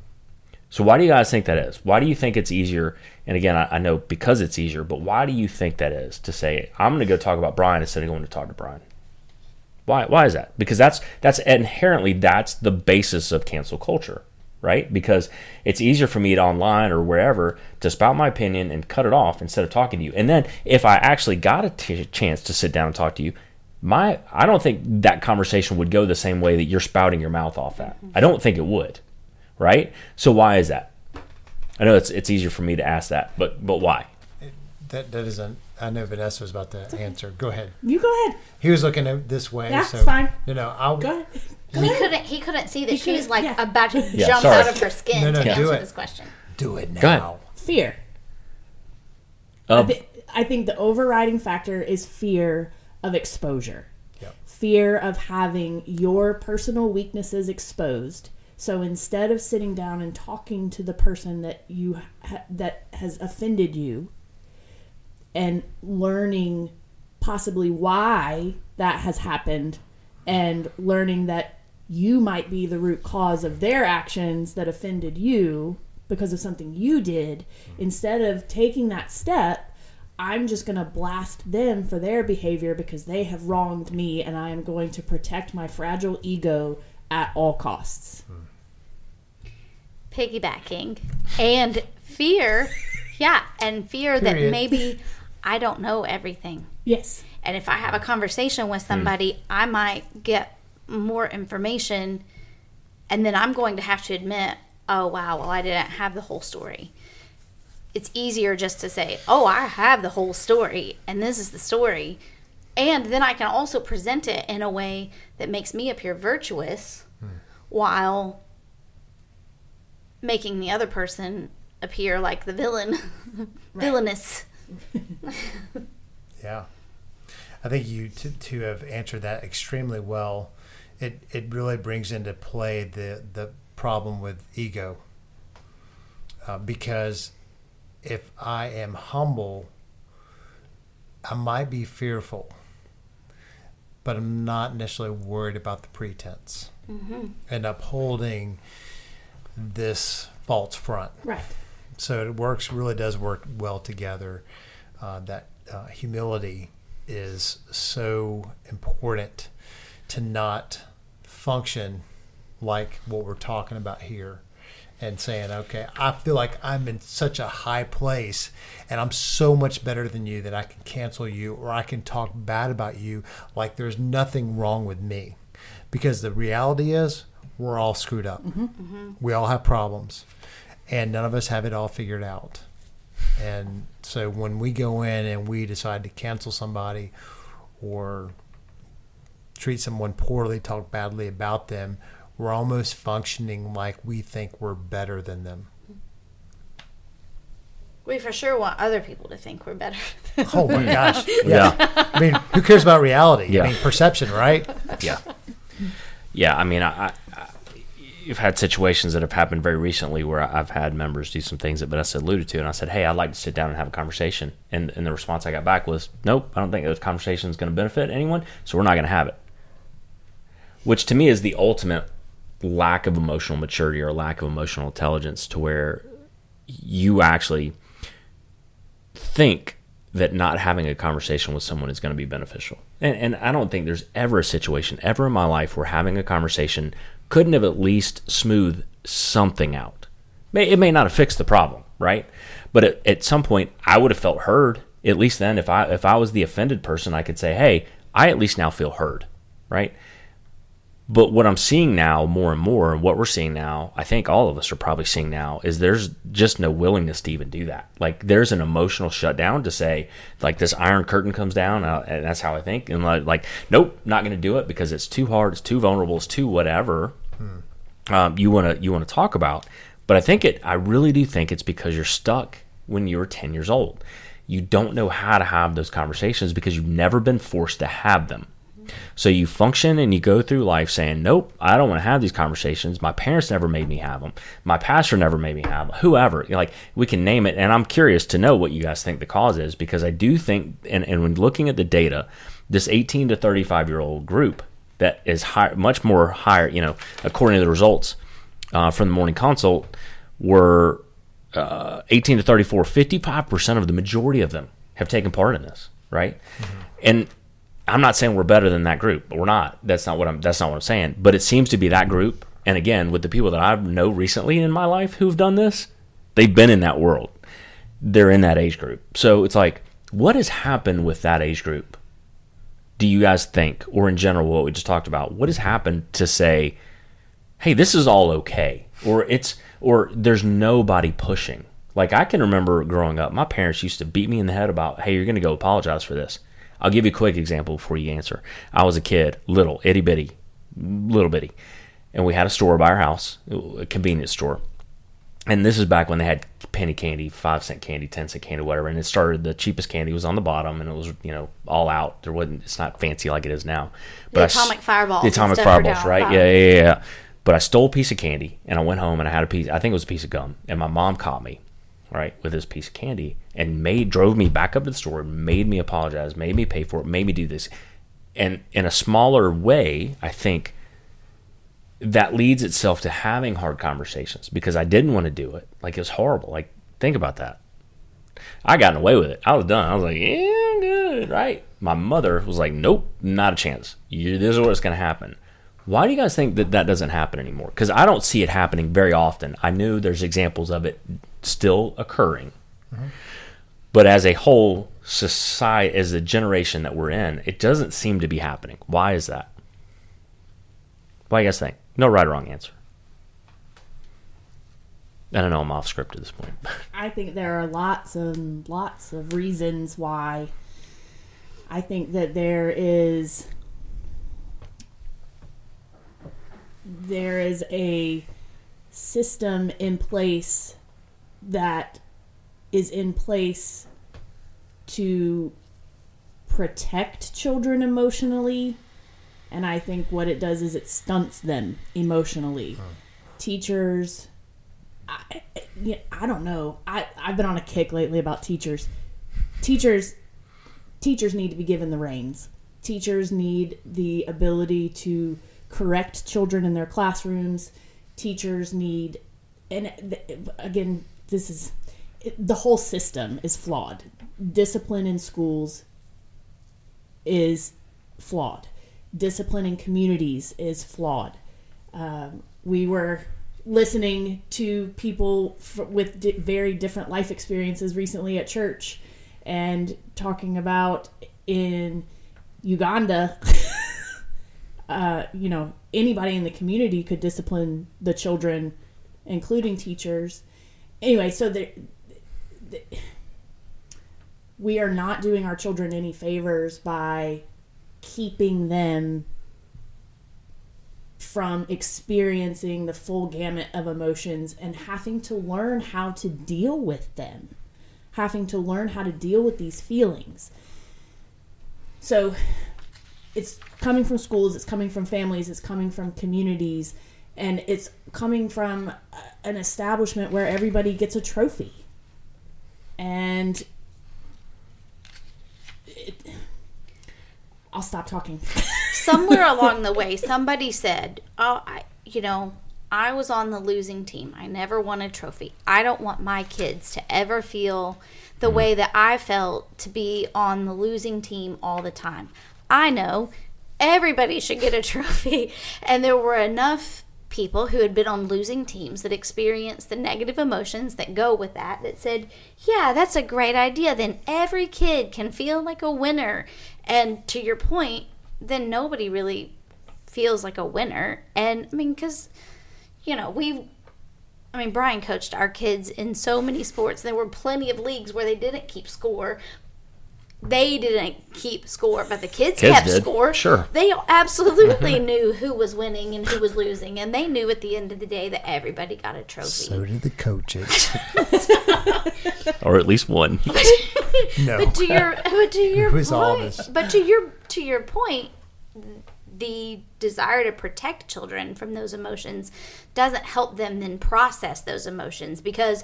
[0.69, 1.83] So why do you guys think that is?
[1.83, 2.97] Why do you think it's easier?
[3.27, 6.17] And again, I, I know because it's easier, but why do you think that is
[6.19, 8.53] to say I'm going to go talk about Brian instead of going to talk to
[8.53, 8.81] Brian?
[9.85, 10.05] Why?
[10.05, 10.57] Why is that?
[10.57, 14.21] Because that's that's inherently that's the basis of cancel culture,
[14.61, 14.91] right?
[14.93, 15.29] Because
[15.65, 19.11] it's easier for me to online or wherever to spout my opinion and cut it
[19.11, 20.13] off instead of talking to you.
[20.15, 23.23] And then if I actually got a t- chance to sit down and talk to
[23.23, 23.33] you,
[23.81, 27.29] my I don't think that conversation would go the same way that you're spouting your
[27.29, 27.97] mouth off at.
[28.13, 28.99] I don't think it would,
[29.57, 29.91] right?
[30.15, 30.91] So why is that?
[31.79, 34.05] I know it's it's easier for me to ask that, but but why?
[34.89, 35.57] That that isn't.
[35.79, 37.33] I know Vanessa was about to answer.
[37.37, 37.71] Go ahead.
[37.81, 38.39] You go ahead.
[38.59, 39.71] He was looking at this way.
[39.71, 40.29] Yeah, so, it's fine.
[40.45, 40.75] No, no.
[40.77, 41.27] I'll Go ahead.
[41.73, 42.23] He couldn't.
[42.25, 43.55] He couldn't see that He she was like yeah.
[43.61, 44.57] about to Yeah, jump sorry.
[44.57, 45.79] out of her skin No, no, to do answer it.
[45.79, 46.25] this question.
[46.57, 47.19] Do it Go ahead.
[47.21, 47.39] now.
[47.55, 47.95] Fear.
[49.69, 53.87] Um, I, thi- I think the overriding factor is fear of exposure.
[54.21, 54.35] Yep.
[54.45, 58.29] Fear of having your personal weaknesses exposed.
[58.57, 63.19] So instead of sitting down and talking to the person that you ha- that has
[63.19, 64.09] offended you
[65.33, 66.69] and learning
[67.19, 69.79] possibly why that has happened
[70.27, 75.77] and learning that you might be the root cause of their actions that offended you
[76.07, 77.81] because of something you did mm-hmm.
[77.83, 79.70] instead of taking that step
[80.21, 84.37] i'm just going to blast them for their behavior because they have wronged me and
[84.37, 86.77] i am going to protect my fragile ego
[87.11, 88.23] at all costs.
[90.11, 90.97] Piggybacking.
[91.37, 92.69] And fear,
[93.17, 94.99] yeah, and fear that maybe
[95.43, 96.65] I don't know everything.
[96.85, 97.23] yes.
[97.43, 102.23] And if I have a conversation with somebody, I might get more information,
[103.09, 104.57] and then I'm going to have to admit,
[104.87, 106.91] oh, wow, well, I didn't have the whole story.
[107.93, 111.59] It's easier just to say, oh, I have the whole story, and this is the
[111.59, 112.19] story.
[112.77, 117.03] And then I can also present it in a way that makes me appear virtuous
[117.69, 118.41] while
[120.21, 121.49] making the other person
[121.81, 122.97] appear like the villain,
[123.75, 124.45] villainous.
[126.43, 126.65] Yeah.
[127.63, 130.51] I think you to, to have answered that extremely well.
[130.99, 134.97] It it really brings into play the the problem with ego.
[136.47, 137.31] Uh, because
[138.03, 139.67] if I am humble,
[141.23, 142.51] I might be fearful,
[144.03, 146.71] but I'm not necessarily worried about the pretense
[147.49, 148.59] and upholding
[149.55, 151.11] this false front.
[151.23, 151.41] Right.
[151.97, 154.43] So it works really does work well together
[155.01, 156.71] uh, that uh, humility
[157.07, 159.49] is so important
[160.09, 160.81] to not
[161.23, 162.01] function
[162.59, 164.41] like what we're talking about here
[165.01, 168.51] and saying okay i feel like i'm in such a high place
[168.89, 172.01] and i'm so much better than you that i can cancel you or i can
[172.01, 173.23] talk bad about you
[173.55, 175.35] like there's nothing wrong with me.
[175.89, 177.25] Because the reality is
[177.57, 178.43] we're all screwed up.
[178.43, 178.63] Mm-hmm.
[178.63, 179.11] Mm-hmm.
[179.19, 180.25] We all have problems
[180.89, 182.61] and none of us have it all figured out.
[183.41, 187.11] And so when we go in and we decide to cancel somebody
[187.81, 188.31] or
[189.57, 191.97] treat someone poorly, talk badly about them,
[192.41, 195.67] we're almost functioning like we think we're better than them.
[198.03, 199.99] We for sure want other people to think we're better.
[200.55, 201.23] Oh my gosh.
[201.45, 201.75] yeah.
[202.13, 203.45] I mean, who cares about reality?
[203.53, 203.63] Yeah.
[203.63, 204.67] I mean, perception, right?
[205.01, 205.19] Yeah.
[206.33, 206.57] Yeah.
[206.57, 207.47] I mean, I, I, I-
[208.23, 211.79] you've had situations that have happened very recently where I've had members do some things
[211.81, 213.87] that Vanessa alluded to, and I said, "Hey, I'd like to sit down and have
[213.87, 216.99] a conversation." And and the response I got back was, "Nope, I don't think this
[216.99, 219.35] conversation is going to benefit anyone, so we're not going to have it."
[220.83, 222.10] Which to me is the ultimate
[222.63, 226.05] lack of emotional maturity or lack of emotional intelligence, to where
[226.67, 227.73] you actually
[229.13, 229.77] think
[230.13, 232.77] that not having a conversation with someone is going to be beneficial.
[232.99, 236.17] And, and I don't think there's ever a situation ever in my life where having
[236.17, 236.93] a conversation
[237.29, 240.07] couldn't have at least smoothed something out.
[240.53, 242.29] It may not have fixed the problem, right?
[242.73, 244.81] But at, at some point, I would have felt heard.
[245.03, 247.87] At least then, if I if I was the offended person, I could say, "Hey,
[248.13, 249.25] I at least now feel heard,"
[249.69, 249.93] right?
[251.09, 254.29] But what I'm seeing now more and more, and what we're seeing now, I think
[254.29, 257.65] all of us are probably seeing now, is there's just no willingness to even do
[257.65, 257.89] that.
[257.99, 260.07] Like there's an emotional shutdown to say,
[260.41, 263.45] like this iron curtain comes down, uh, and that's how I think, and like, like
[263.69, 266.47] nope, not going to do it because it's too hard, it's too vulnerable, it's too
[266.47, 267.13] whatever.
[268.09, 269.65] Um, you want to you want to talk about,
[270.07, 270.59] but I think it.
[270.63, 274.03] I really do think it's because you're stuck when you were 10 years old.
[274.47, 278.27] You don't know how to have those conversations because you've never been forced to have
[278.27, 278.47] them.
[279.15, 282.21] So you function and you go through life saying, "Nope, I don't want to have
[282.21, 283.01] these conversations.
[283.01, 284.33] My parents never made me have them.
[284.63, 285.97] My pastor never made me have them.
[286.01, 289.19] Whoever, like we can name it." And I'm curious to know what you guys think
[289.19, 292.27] the cause is because I do think, and, and when looking at the data,
[292.69, 294.63] this 18 to 35 year old group
[294.97, 298.15] that is high, much more higher, you know, according to the results
[298.73, 299.97] uh, from the morning consult,
[300.39, 301.03] were
[301.53, 305.89] uh, 18 to 34, 55% of the majority of them have taken part in this,
[306.09, 306.39] right?
[307.03, 307.27] And
[307.87, 309.77] I'm not saying we're better than that group, but we're not.
[309.83, 311.15] That's not what I'm that's not what I'm saying.
[311.17, 312.45] But it seems to be that group.
[312.65, 315.87] And again, with the people that I know recently in my life who've done this,
[316.35, 317.31] they've been in that world.
[318.01, 319.17] They're in that age group.
[319.17, 321.97] So it's like, what has happened with that age group?
[322.97, 326.11] Do you guys think, or in general, what we just talked about, what has happened
[326.13, 326.77] to say,
[327.59, 331.65] hey, this is all okay, or it's, or there's nobody pushing.
[331.95, 334.69] Like I can remember growing up, my parents used to beat me in the head
[334.69, 336.39] about, hey, you're going to go apologize for this.
[336.81, 338.41] I'll give you a quick example before you answer.
[338.73, 340.31] I was a kid, little, itty bitty,
[340.75, 341.51] little bitty,
[342.13, 343.37] and we had a store by our house,
[343.77, 344.59] a convenience store.
[345.47, 348.63] And this is back when they had penny candy, five cent candy, ten cent candy,
[348.63, 348.87] whatever.
[348.87, 349.43] And it started.
[349.43, 352.21] The cheapest candy was on the bottom, and it was you know all out.
[352.21, 352.61] There wasn't.
[352.63, 353.91] It's not fancy like it is now.
[354.33, 356.31] The I s- atomic fireballs The atomic fireballs, right?
[356.31, 357.03] yeah, yeah, yeah.
[357.43, 359.47] But I stole a piece of candy, and I went home and I had a
[359.47, 359.67] piece.
[359.67, 361.59] I think it was a piece of gum, and my mom caught me,
[362.11, 365.23] right, with this piece of candy, and made drove me back up to the store,
[365.23, 367.69] made me apologize, made me pay for it, made me do this,
[368.35, 370.73] and in a smaller way, I think
[371.99, 375.67] that leads itself to having hard conversations because I didn't want to do it.
[375.81, 376.49] Like it was horrible.
[376.51, 377.61] Like think about that.
[378.65, 379.41] I gotten away with it.
[379.45, 379.87] I was done.
[379.87, 381.63] I was like, yeah, I'm good, right?
[381.79, 383.97] My mother was like, nope, not a chance.
[384.09, 385.35] You, this is what's going to happen.
[385.85, 387.69] Why do you guys think that that doesn't happen anymore?
[387.69, 389.55] Because I don't see it happening very often.
[389.63, 390.99] I knew there's examples of it
[391.41, 392.51] still occurring,
[392.93, 393.07] mm-hmm.
[393.91, 398.27] but as a whole society, as the generation that we're in, it doesn't seem to
[398.27, 398.77] be happening.
[398.85, 399.51] Why is that?
[401.29, 401.77] What do you guys think?
[401.97, 402.71] No right or wrong answer.
[405.33, 405.61] I don't know.
[405.61, 406.53] I'm off script at this point.
[406.93, 410.49] I think there are lots and lots of reasons why.
[411.69, 413.47] I think that there is
[416.85, 418.25] there is a
[418.89, 420.75] system in place
[421.41, 421.99] that
[422.71, 423.87] is in place
[424.87, 425.51] to
[426.47, 428.75] protect children emotionally
[429.49, 432.77] and I think what it does is it stunts them emotionally.
[433.37, 434.29] Teachers
[435.09, 435.41] I,
[435.81, 436.79] yeah, I don't know.
[436.87, 438.87] I, I've been on a kick lately about teachers.
[439.61, 440.15] Teachers
[441.01, 442.49] teachers need to be given the reins.
[442.81, 445.37] Teachers need the ability to
[445.71, 447.71] correct children in their classrooms.
[448.15, 449.19] Teachers need
[449.71, 450.17] and
[450.59, 451.71] again, this is
[452.37, 454.03] the whole system is flawed.
[454.51, 455.85] Discipline in schools
[457.25, 457.73] is
[458.19, 458.67] flawed.
[459.15, 461.37] Discipline in communities is flawed.
[461.93, 463.21] Um, we were
[463.65, 468.99] listening to people f- with di- very different life experiences recently at church
[469.45, 471.09] and talking about
[471.47, 472.05] in
[472.61, 473.37] Uganda,
[474.91, 478.73] uh, you know, anybody in the community could discipline the children,
[479.25, 480.43] including teachers.
[481.01, 481.69] Anyway, so there,
[482.69, 482.85] th-
[484.59, 487.41] we are not doing our children any favors by
[488.01, 489.25] keeping them
[491.17, 497.13] from experiencing the full gamut of emotions and having to learn how to deal with
[497.15, 497.49] them,
[498.11, 500.51] having to learn how to deal with these feelings.
[501.99, 502.35] So
[503.35, 506.93] it's coming from schools, it's coming from families, it's coming from communities,
[507.37, 508.91] and it's coming from
[509.43, 511.73] an establishment where everybody gets a trophy.
[512.97, 513.63] And
[515.87, 516.15] it,
[517.73, 518.39] I'll stop talking.
[518.93, 522.53] somewhere along the way, somebody said, "Oh, I, you know,
[522.91, 524.35] I was on the losing team.
[524.37, 525.53] I never won a trophy.
[525.65, 527.99] I don't want my kids to ever feel
[528.39, 528.55] the mm-hmm.
[528.57, 532.29] way that I felt to be on the losing team all the time.
[532.71, 533.29] I know
[533.79, 535.53] everybody should get a trophy."
[535.83, 540.37] And there were enough people who had been on losing teams that experienced the negative
[540.37, 543.95] emotions that go with that that said, "Yeah, that's a great idea.
[543.95, 546.45] Then every kid can feel like a winner."
[546.83, 548.05] And to your point,
[548.41, 549.53] then nobody really
[550.11, 551.23] feels like a winner.
[551.35, 552.29] And I mean, because,
[553.03, 553.69] you know, we,
[554.53, 557.01] I mean, Brian coached our kids in so many sports.
[557.01, 559.39] There were plenty of leagues where they didn't keep score.
[560.43, 563.31] They didn't keep score, but the kids, Kids kept did, score.
[563.31, 563.67] sure.
[563.73, 566.99] They absolutely knew who was winning and who was losing.
[566.99, 569.49] And they knew at the end of the day that everybody got a trophy.
[569.49, 570.89] So did the coaches.
[572.63, 573.39] or at least one.
[574.39, 574.65] no.
[574.65, 576.67] but to your but to your It was all point, this.
[576.67, 578.29] but to your to your point
[579.37, 582.51] the desire to protect children from those emotions
[582.93, 585.83] doesn't help them then process those emotions because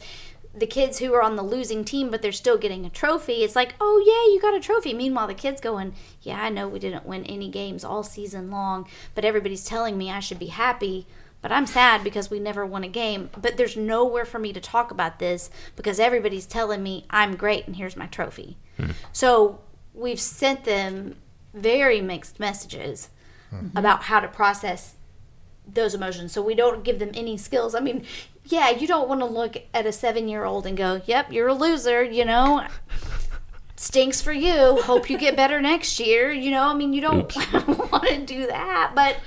[0.58, 3.56] the kids who are on the losing team but they're still getting a trophy it's
[3.56, 6.80] like oh yeah you got a trophy meanwhile the kids going yeah i know we
[6.80, 11.06] didn't win any games all season long but everybody's telling me i should be happy
[11.42, 13.30] but I'm sad because we never won a game.
[13.40, 17.68] But there's nowhere for me to talk about this because everybody's telling me I'm great
[17.68, 18.58] and here's my trophy.
[18.78, 18.92] Hmm.
[19.12, 19.62] So
[19.94, 21.16] we've sent them
[21.54, 23.10] very mixed messages
[23.50, 23.68] hmm.
[23.76, 24.96] about how to process
[25.68, 26.32] those emotions.
[26.32, 27.76] So we don't give them any skills.
[27.76, 28.06] I mean,
[28.48, 31.48] yeah, you don't want to look at a seven year old and go, yep, you're
[31.48, 32.66] a loser, you know?
[33.76, 34.82] Stinks for you.
[34.82, 36.32] Hope you get better next year.
[36.32, 37.36] You know, I mean, you don't
[37.92, 38.94] want to do that.
[38.96, 39.18] But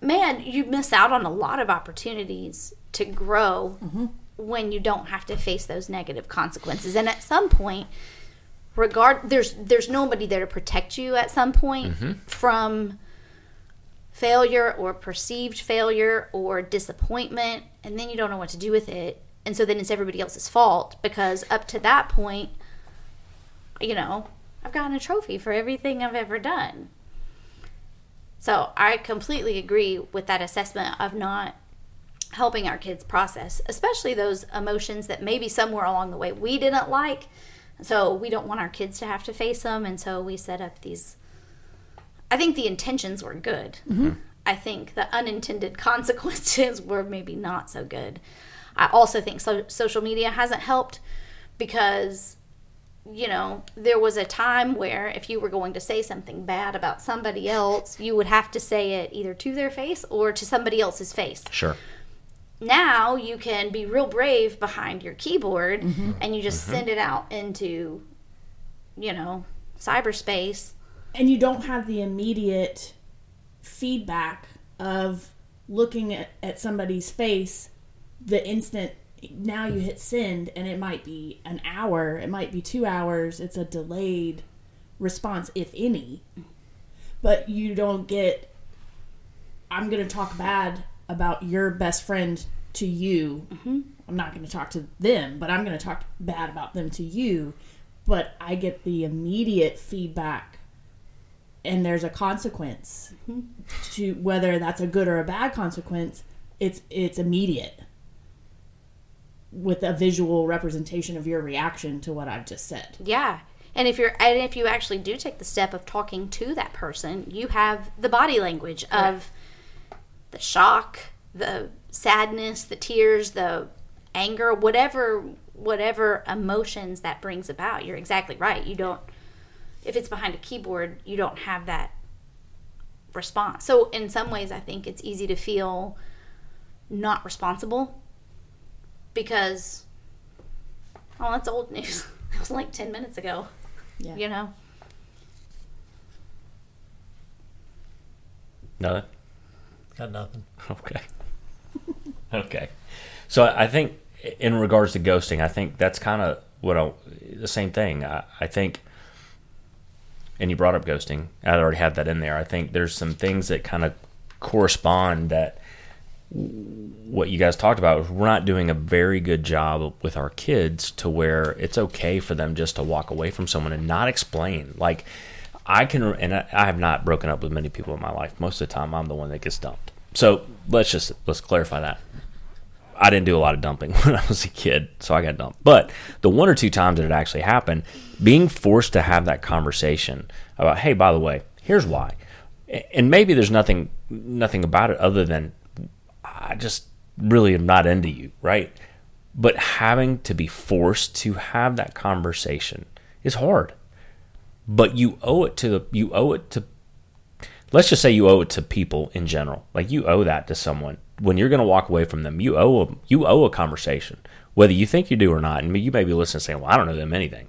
[0.00, 4.06] man, you miss out on a lot of opportunities to grow mm-hmm.
[4.36, 6.96] when you don't have to face those negative consequences.
[6.96, 7.88] And at some point,
[8.74, 12.12] regard there's there's nobody there to protect you at some point mm-hmm.
[12.26, 12.98] from
[14.12, 18.88] failure or perceived failure or disappointment, and then you don't know what to do with
[18.88, 19.22] it.
[19.44, 22.50] And so then it's everybody else's fault because up to that point,
[23.80, 24.28] you know,
[24.64, 26.88] I've gotten a trophy for everything I've ever done.
[28.38, 31.56] So I completely agree with that assessment of not
[32.32, 36.88] helping our kids process, especially those emotions that maybe somewhere along the way we didn't
[36.88, 37.28] like.
[37.82, 39.84] So we don't want our kids to have to face them.
[39.84, 41.16] And so we set up these.
[42.30, 43.78] I think the intentions were good.
[43.88, 44.10] Mm-hmm.
[44.44, 48.20] I think the unintended consequences were maybe not so good.
[48.76, 51.00] I also think so- social media hasn't helped
[51.58, 52.36] because
[53.10, 56.76] you know, there was a time where if you were going to say something bad
[56.76, 60.46] about somebody else, you would have to say it either to their face or to
[60.46, 61.42] somebody else's face.
[61.50, 61.76] Sure.
[62.60, 66.12] Now you can be real brave behind your keyboard mm-hmm.
[66.20, 66.74] and you just mm-hmm.
[66.74, 68.02] send it out into,
[68.96, 69.44] you know,
[69.80, 70.72] cyberspace.
[71.12, 72.94] and you don't have the immediate
[73.62, 74.48] feedback
[74.78, 75.30] of
[75.68, 77.70] looking at, at somebody's face
[78.24, 78.92] the instant
[79.30, 83.40] now you hit send and it might be an hour it might be two hours
[83.40, 84.42] it's a delayed
[85.02, 86.22] response if any.
[87.20, 88.54] But you don't get
[89.70, 92.44] i'm going to talk bad about your best friend
[92.74, 93.46] to you.
[93.50, 93.80] Mm-hmm.
[94.08, 96.88] I'm not going to talk to them but i'm going to talk bad about them
[96.90, 97.52] to you.
[98.06, 100.58] But i get the immediate feedback
[101.64, 103.14] and there's a consequence
[103.92, 106.24] to whether that's a good or a bad consequence
[106.58, 107.82] it's it's immediate
[109.52, 112.96] with a visual representation of your reaction to what I've just said.
[112.98, 113.40] Yeah.
[113.74, 116.72] And if you're and if you actually do take the step of talking to that
[116.72, 119.30] person, you have the body language of
[120.30, 120.98] the shock,
[121.34, 123.68] the sadness, the tears, the
[124.14, 127.84] anger, whatever whatever emotions that brings about.
[127.84, 128.64] You're exactly right.
[128.66, 129.00] You don't
[129.84, 131.90] if it's behind a keyboard, you don't have that
[133.14, 133.64] response.
[133.64, 135.96] So in some ways I think it's easy to feel
[136.88, 138.00] not responsible
[139.14, 139.84] because
[141.20, 142.06] oh, that's old news.
[142.32, 143.46] That was like 10 minutes ago
[143.98, 144.16] Yeah.
[144.16, 144.54] you know
[148.80, 149.04] Nothing.
[149.96, 150.44] Got nothing.
[150.70, 151.00] Okay.
[152.32, 152.68] okay.
[153.28, 153.92] So I I think
[154.40, 156.92] in regards to ghosting, I think that's kind of what I,
[157.34, 158.04] the same thing.
[158.04, 158.80] I, I think,
[160.42, 161.28] and you brought up ghosting.
[161.44, 162.36] I already had that in there.
[162.36, 163.94] I think there's some things that kind of
[164.40, 165.58] correspond that
[166.30, 168.00] what you guys talked about.
[168.00, 172.18] Is we're not doing a very good job with our kids to where it's okay
[172.18, 174.74] for them just to walk away from someone and not explain.
[174.76, 175.04] Like
[175.64, 178.40] I can, and I, have not broken up with many people in my life.
[178.40, 179.92] Most of the time, I'm the one that gets dumped.
[180.14, 182.00] So let's just let's clarify that.
[183.02, 185.36] I didn't do a lot of dumping when I was a kid, so I got
[185.36, 185.62] dumped.
[185.64, 185.90] But
[186.20, 187.82] the one or two times that it actually happened,
[188.22, 192.14] being forced to have that conversation about, hey, by the way, here's why,
[192.94, 195.52] and maybe there's nothing nothing about it other than
[196.24, 196.86] I just
[197.18, 198.72] really am not into you, right?
[199.34, 202.86] But having to be forced to have that conversation
[203.24, 203.72] is hard.
[204.68, 206.64] But you owe it to the you owe it to
[207.72, 209.66] let's just say you owe it to people in general.
[209.74, 210.98] Like you owe that to someone.
[211.22, 214.18] When you're going to walk away from them, you owe a, you owe a conversation,
[214.54, 215.62] whether you think you do or not.
[215.62, 217.48] And you may be listening, saying, "Well, I don't know them anything."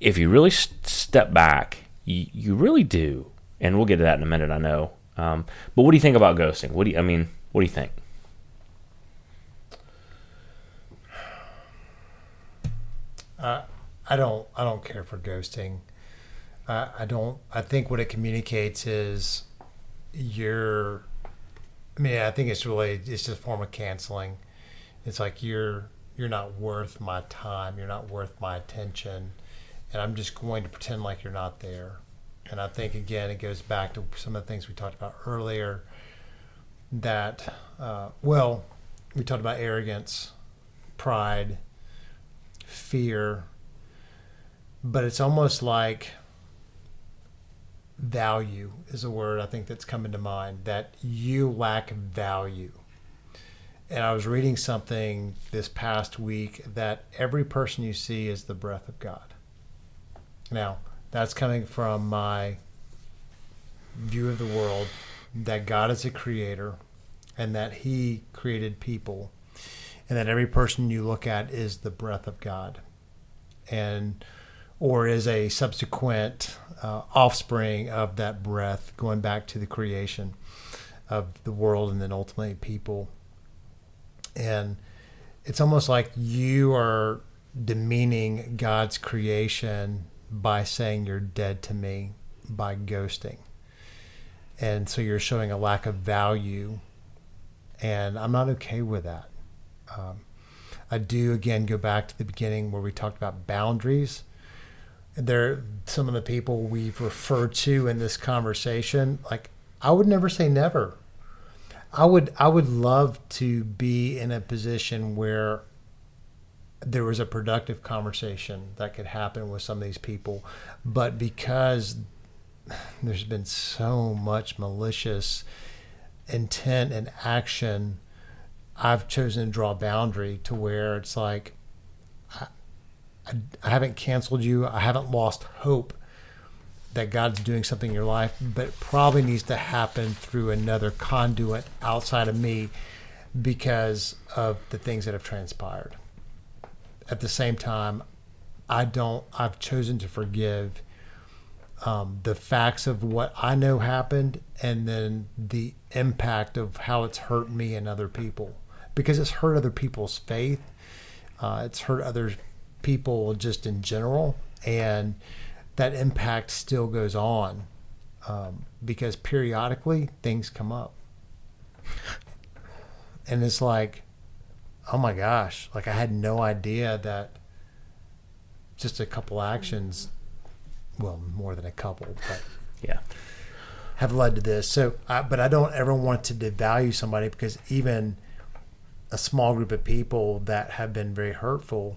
[0.00, 3.30] If you really step back, you, you really do.
[3.60, 4.50] And we'll get to that in a minute.
[4.50, 4.92] I know.
[5.18, 6.70] Um, but what do you think about ghosting?
[6.70, 6.98] What do you?
[6.98, 7.92] I mean, what do you think?
[14.10, 14.46] I don't.
[14.56, 15.78] I don't care for ghosting.
[16.66, 17.38] I don't.
[17.52, 19.44] I think what it communicates is
[20.12, 21.04] you're.
[22.00, 24.38] Mean, I think it's really it's just a form of canceling.
[25.04, 27.76] It's like you're you're not worth my time.
[27.78, 29.32] You're not worth my attention,
[29.92, 31.98] and I'm just going to pretend like you're not there.
[32.50, 35.14] And I think again, it goes back to some of the things we talked about
[35.26, 35.82] earlier.
[36.92, 38.64] That uh, well,
[39.14, 40.32] we talked about arrogance,
[40.96, 41.58] pride,
[42.64, 43.44] fear
[44.82, 46.12] but it's almost like
[48.00, 52.72] value is a word I think that's coming to mind that you lack value.
[53.90, 58.54] And I was reading something this past week that every person you see is the
[58.54, 59.34] breath of God.
[60.50, 60.78] Now,
[61.10, 62.56] that's coming from my
[63.96, 64.86] view of the world
[65.34, 66.76] that God is a creator
[67.36, 69.30] and that He created people,
[70.08, 72.80] and that every person you look at is the breath of God.
[73.70, 74.24] And
[74.80, 80.34] or is a subsequent uh, offspring of that breath going back to the creation
[81.08, 83.08] of the world and then ultimately people.
[84.34, 84.76] And
[85.44, 87.20] it's almost like you are
[87.64, 92.12] demeaning God's creation by saying you're dead to me
[92.48, 93.38] by ghosting.
[94.60, 96.78] and so you're showing a lack of value,
[97.80, 99.28] and I'm not okay with that.
[99.96, 100.20] Um,
[100.90, 104.22] I do again go back to the beginning where we talked about boundaries.
[105.20, 109.50] There, some of the people we've referred to in this conversation, like
[109.82, 110.96] I would never say never.
[111.92, 115.62] I would I would love to be in a position where
[116.80, 120.44] there was a productive conversation that could happen with some of these people,
[120.84, 121.96] but because
[123.02, 125.44] there's been so much malicious
[126.28, 127.98] intent and action,
[128.76, 131.54] I've chosen to draw a boundary to where it's like
[133.26, 135.94] I, I, haven't canceled you, I haven't lost hope
[136.94, 140.90] that God's doing something in your life, but it probably needs to happen through another
[140.90, 142.68] conduit outside of me
[143.40, 145.96] because of the things that have transpired.
[147.08, 148.02] At the same time,
[148.68, 150.82] I don't, I've chosen to forgive
[151.86, 157.18] um, the facts of what I know happened and then the impact of how it's
[157.18, 158.54] hurt me and other people
[158.94, 160.60] because it's hurt other people's faith.
[161.40, 162.34] Uh, it's hurt other
[162.82, 164.36] people just in general.
[164.64, 165.14] And,
[165.80, 167.62] that impact still goes on
[168.28, 170.92] um, because periodically things come up.
[173.26, 174.02] And it's like,
[174.92, 177.36] oh my gosh, like I had no idea that
[178.76, 180.08] just a couple actions,
[180.98, 182.42] well, more than a couple, but
[182.82, 182.98] yeah,
[183.96, 184.68] have led to this.
[184.68, 188.18] So, I, but I don't ever want to devalue somebody because even
[189.10, 191.96] a small group of people that have been very hurtful,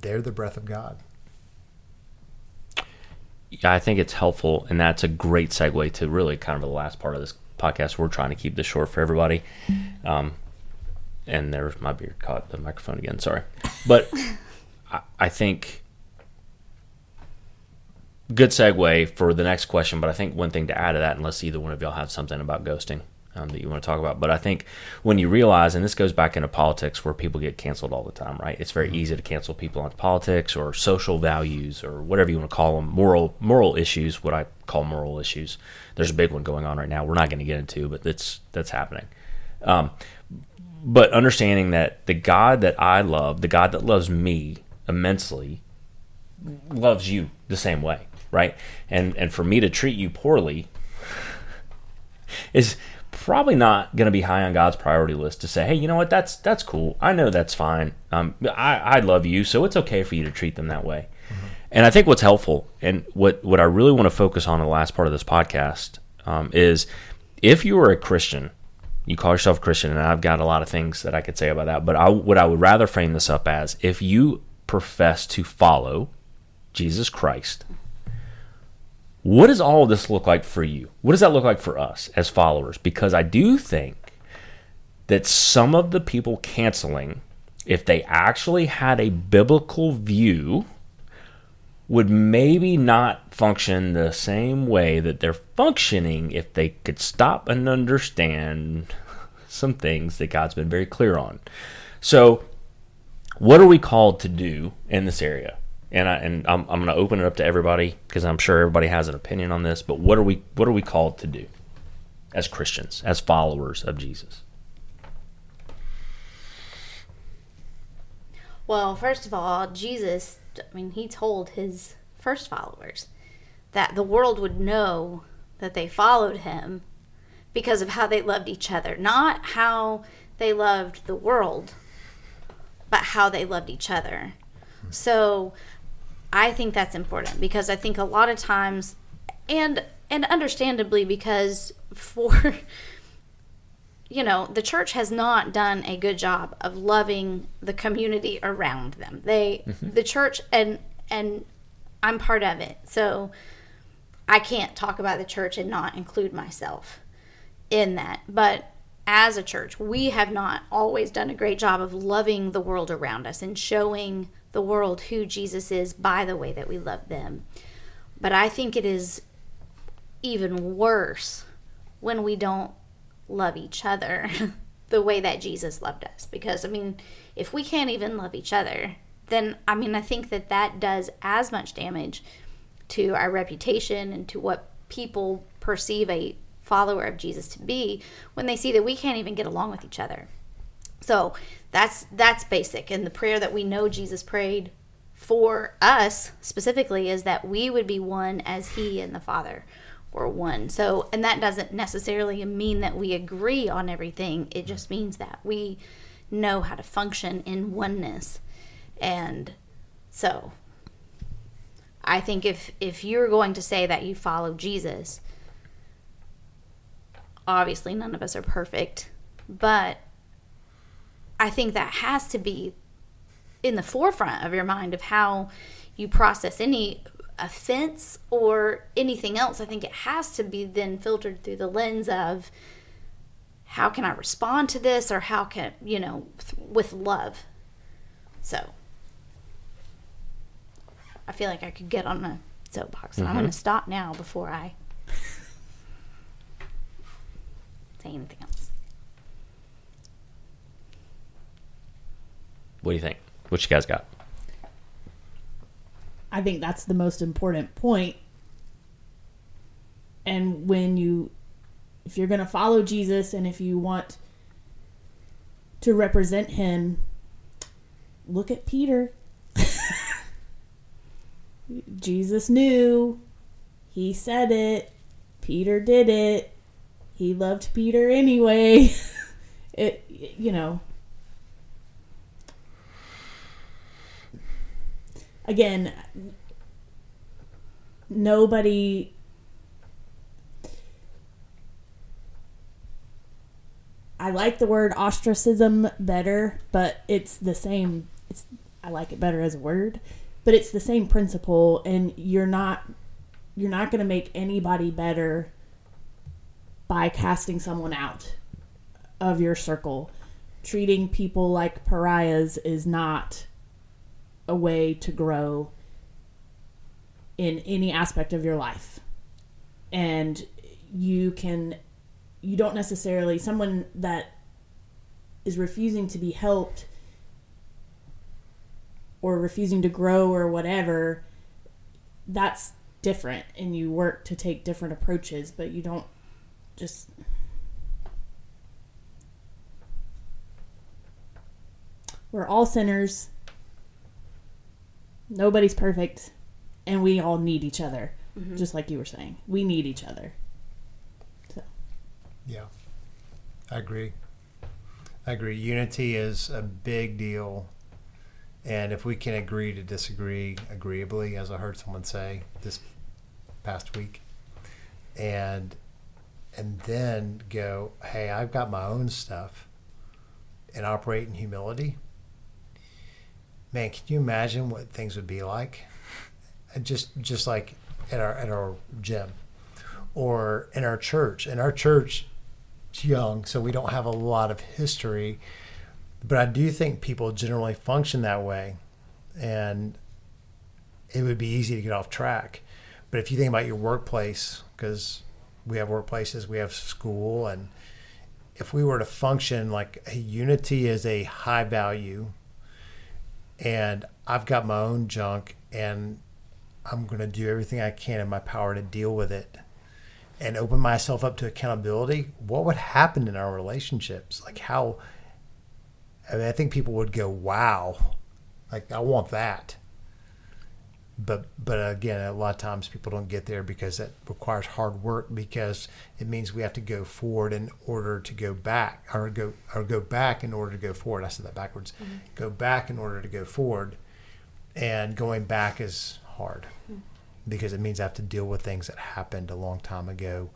[0.00, 0.98] they're the breath of God
[3.62, 6.74] yeah, I think it's helpful, and that's a great segue to really kind of the
[6.74, 7.98] last part of this podcast.
[7.98, 9.42] We're trying to keep this short for everybody.
[10.04, 10.32] Um,
[11.26, 13.18] and there's my beard caught the microphone again.
[13.18, 13.42] Sorry,
[13.86, 14.10] but
[14.90, 15.82] I, I think
[18.34, 20.00] good segue for the next question.
[20.00, 22.10] But I think one thing to add to that, unless either one of y'all have
[22.10, 23.02] something about ghosting,
[23.34, 24.20] um, that you want to talk about.
[24.20, 24.66] But I think
[25.02, 28.12] when you realize, and this goes back into politics where people get canceled all the
[28.12, 28.58] time, right?
[28.60, 28.96] It's very mm-hmm.
[28.96, 32.76] easy to cancel people on politics or social values or whatever you want to call
[32.76, 34.22] them, moral moral issues.
[34.22, 35.58] What I call moral issues.
[35.96, 37.04] There's a big one going on right now.
[37.04, 39.06] We're not going to get into, but that's that's happening.
[39.62, 39.90] Um,
[40.84, 45.62] but understanding that the God that I love, the God that loves me immensely,
[46.70, 48.54] loves you the same way, right?
[48.90, 50.68] And and for me to treat you poorly
[52.52, 52.76] is
[53.14, 55.96] probably not going to be high on God's priority list to say, hey, you know
[55.96, 56.96] what, that's that's cool.
[57.00, 57.94] I know that's fine.
[58.12, 61.08] Um, I, I love you, so it's okay for you to treat them that way.
[61.28, 61.46] Mm-hmm.
[61.70, 64.66] And I think what's helpful and what, what I really want to focus on in
[64.66, 66.86] the last part of this podcast um, is
[67.40, 68.50] if you are a Christian,
[69.06, 71.38] you call yourself a Christian, and I've got a lot of things that I could
[71.38, 74.42] say about that, but I, what I would rather frame this up as if you
[74.66, 76.10] profess to follow
[76.72, 77.64] Jesus Christ
[79.24, 80.90] what does all of this look like for you?
[81.00, 82.76] What does that look like for us as followers?
[82.76, 83.96] Because I do think
[85.06, 87.22] that some of the people canceling,
[87.64, 90.66] if they actually had a biblical view,
[91.88, 97.66] would maybe not function the same way that they're functioning if they could stop and
[97.66, 98.94] understand
[99.48, 101.40] some things that God's been very clear on.
[101.98, 102.44] So,
[103.38, 105.56] what are we called to do in this area?
[105.94, 108.58] And I and I'm, I'm going to open it up to everybody because I'm sure
[108.58, 109.80] everybody has an opinion on this.
[109.80, 111.46] But what are we what are we called to do
[112.34, 114.42] as Christians, as followers of Jesus?
[118.66, 123.06] Well, first of all, Jesus, I mean, he told his first followers
[123.72, 125.22] that the world would know
[125.58, 126.82] that they followed him
[127.52, 130.02] because of how they loved each other, not how
[130.38, 131.74] they loved the world,
[132.90, 134.32] but how they loved each other.
[134.90, 135.52] So
[136.34, 138.96] I think that's important because I think a lot of times,
[139.48, 142.56] and and understandably because for
[144.10, 148.94] you know the church has not done a good job of loving the community around
[148.94, 149.22] them.
[149.24, 149.90] They mm-hmm.
[149.90, 151.44] the church and and
[152.02, 153.30] I'm part of it, so
[154.28, 156.98] I can't talk about the church and not include myself
[157.70, 158.22] in that.
[158.28, 158.72] But
[159.06, 162.90] as a church, we have not always done a great job of loving the world
[162.90, 167.08] around us and showing the world who Jesus is by the way that we love
[167.08, 167.44] them.
[168.20, 169.20] But I think it is
[170.22, 171.44] even worse
[172.00, 172.70] when we don't
[173.28, 174.30] love each other
[174.90, 176.26] the way that Jesus loved us.
[176.26, 176.96] Because, I mean,
[177.34, 178.94] if we can't even love each other,
[179.26, 182.22] then, I mean, I think that that does as much damage
[182.90, 188.02] to our reputation and to what people perceive a follower of Jesus to be
[188.34, 190.28] when they see that we can't even get along with each other.
[191.04, 191.34] So
[191.70, 192.90] that's that's basic.
[192.90, 194.70] And the prayer that we know Jesus prayed
[195.14, 199.64] for us specifically is that we would be one as he and the Father
[200.14, 200.68] we're one.
[200.68, 204.46] So, and that doesn't necessarily mean that we agree on everything.
[204.52, 205.76] It just means that we
[206.30, 208.38] know how to function in oneness.
[209.00, 209.52] And
[210.10, 210.52] so,
[212.04, 215.20] I think if if you're going to say that you follow Jesus,
[217.46, 219.10] obviously none of us are perfect,
[219.48, 219.98] but
[221.44, 222.72] I think that has to be
[223.62, 225.50] in the forefront of your mind of how
[225.94, 227.02] you process any
[227.38, 229.60] offense or anything else.
[229.60, 232.50] I think it has to be then filtered through the lens of
[233.66, 237.44] how can I respond to this or how can, you know, th- with love.
[238.40, 238.70] So
[241.28, 242.40] I feel like I could get on a
[242.70, 243.58] soapbox and I'm going to mm-hmm.
[243.58, 244.72] stop now before I
[248.02, 248.63] say anything else.
[252.84, 253.16] What do you think?
[253.48, 254.04] What you guys got?
[256.30, 258.16] I think that's the most important point.
[260.26, 261.30] And when you,
[262.04, 264.18] if you're going to follow Jesus and if you want
[265.80, 266.98] to represent him,
[268.28, 269.12] look at Peter.
[271.96, 273.18] Jesus knew.
[273.88, 274.92] He said it.
[275.40, 276.52] Peter did it.
[277.14, 278.92] He loved Peter anyway.
[279.72, 280.80] it, you know.
[285.46, 285.92] Again,
[288.08, 289.12] nobody
[294.18, 298.46] I like the word ostracism better, but it's the same it's
[298.82, 300.00] I like it better as a word,
[300.44, 302.84] but it's the same principle and you're not
[303.56, 305.52] you're not going to make anybody better
[306.88, 308.36] by casting someone out
[309.20, 310.10] of your circle.
[310.62, 313.46] Treating people like pariahs is not
[314.46, 315.70] a way to grow
[317.36, 319.00] in any aspect of your life.
[319.92, 320.46] And
[320.92, 321.76] you can,
[322.40, 324.32] you don't necessarily, someone that
[325.44, 326.86] is refusing to be helped
[329.22, 331.24] or refusing to grow or whatever,
[332.26, 332.72] that's
[333.02, 333.44] different.
[333.58, 336.06] And you work to take different approaches, but you don't
[336.76, 337.08] just.
[342.30, 343.30] We're all sinners.
[345.36, 346.30] Nobody's perfect
[346.86, 348.56] and we all need each other mm-hmm.
[348.56, 350.32] just like you were saying we need each other
[351.54, 351.62] so
[352.46, 352.66] Yeah,
[353.70, 354.12] I agree.
[355.26, 355.56] I agree.
[355.56, 357.70] Unity is a big deal.
[358.64, 362.80] And if we can agree to disagree agreeably, as I heard someone say this
[363.62, 364.22] past week,
[365.18, 365.76] and
[366.56, 369.66] and then go, hey, I've got my own stuff,
[370.74, 371.96] and operate in humility.
[373.74, 375.80] Man, can you imagine what things would be like?
[376.80, 377.74] Just just like
[378.12, 379.32] at our at our gym,
[380.14, 381.48] or in our church.
[381.48, 382.26] In our church,
[382.90, 385.40] it's young, so we don't have a lot of history.
[386.22, 388.76] But I do think people generally function that way,
[389.36, 389.98] and
[391.10, 392.60] it would be easy to get off track.
[393.10, 395.24] But if you think about your workplace, because
[395.66, 397.68] we have workplaces, we have school, and
[398.54, 402.28] if we were to function like a unity is a high value,
[403.58, 406.18] and I've got my own junk, and
[406.84, 409.56] I'm going to do everything I can in my power to deal with it
[410.40, 414.42] and open myself up to accountability, what would happen in our relationships?
[414.44, 414.98] Like how
[416.30, 418.16] I, mean, I think people would go, "Wow,
[418.72, 419.76] like I want that."
[421.16, 425.02] But but again, a lot of times people don't get there because it requires hard
[425.02, 425.86] work because
[426.18, 429.84] it means we have to go forward in order to go back or go or
[429.84, 431.24] go back in order to go forward.
[431.24, 431.92] I said that backwards.
[432.02, 432.16] Mm-hmm.
[432.34, 433.96] Go back in order to go forward,
[434.74, 437.00] and going back is hard mm-hmm.
[437.48, 440.50] because it means I have to deal with things that happened a long time ago,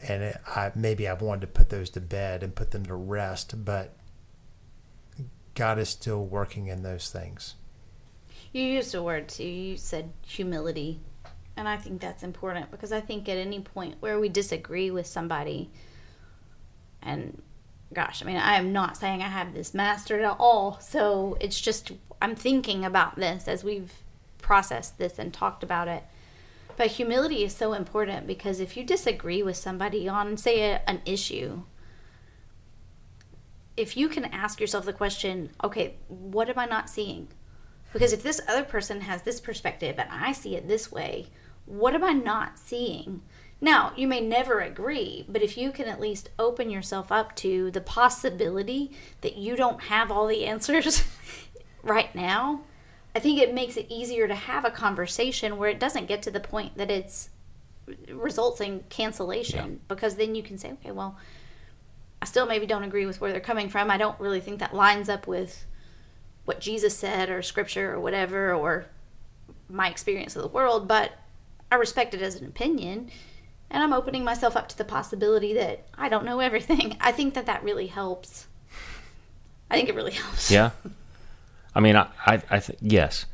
[0.00, 2.94] and it, I maybe I've wanted to put those to bed and put them to
[2.94, 3.94] rest, but
[5.54, 7.54] God is still working in those things.
[8.54, 9.42] You used a word too.
[9.42, 11.00] You said humility.
[11.56, 15.08] And I think that's important because I think at any point where we disagree with
[15.08, 15.70] somebody,
[17.02, 17.42] and
[17.92, 20.78] gosh, I mean, I am not saying I have this mastered at all.
[20.80, 21.90] So it's just,
[22.22, 23.92] I'm thinking about this as we've
[24.38, 26.04] processed this and talked about it.
[26.76, 31.02] But humility is so important because if you disagree with somebody on, say, a, an
[31.04, 31.62] issue,
[33.76, 37.28] if you can ask yourself the question, okay, what am I not seeing?
[37.94, 41.28] Because if this other person has this perspective and I see it this way,
[41.64, 43.22] what am I not seeing?
[43.60, 47.70] Now, you may never agree, but if you can at least open yourself up to
[47.70, 48.90] the possibility
[49.20, 51.04] that you don't have all the answers
[51.84, 52.62] right now,
[53.14, 56.32] I think it makes it easier to have a conversation where it doesn't get to
[56.32, 57.30] the point that it's
[58.10, 61.16] results in cancellation because then you can say, okay, well,
[62.20, 63.88] I still maybe don't agree with where they're coming from.
[63.88, 65.64] I don't really think that lines up with
[66.44, 68.86] what Jesus said or scripture or whatever or
[69.68, 71.12] my experience of the world, but
[71.72, 73.10] I respect it as an opinion
[73.70, 76.96] and I'm opening myself up to the possibility that I don't know everything.
[77.00, 78.46] I think that that really helps.
[79.70, 80.50] I think it really helps.
[80.50, 80.70] Yeah.
[81.74, 83.26] I mean, I, I, I yes,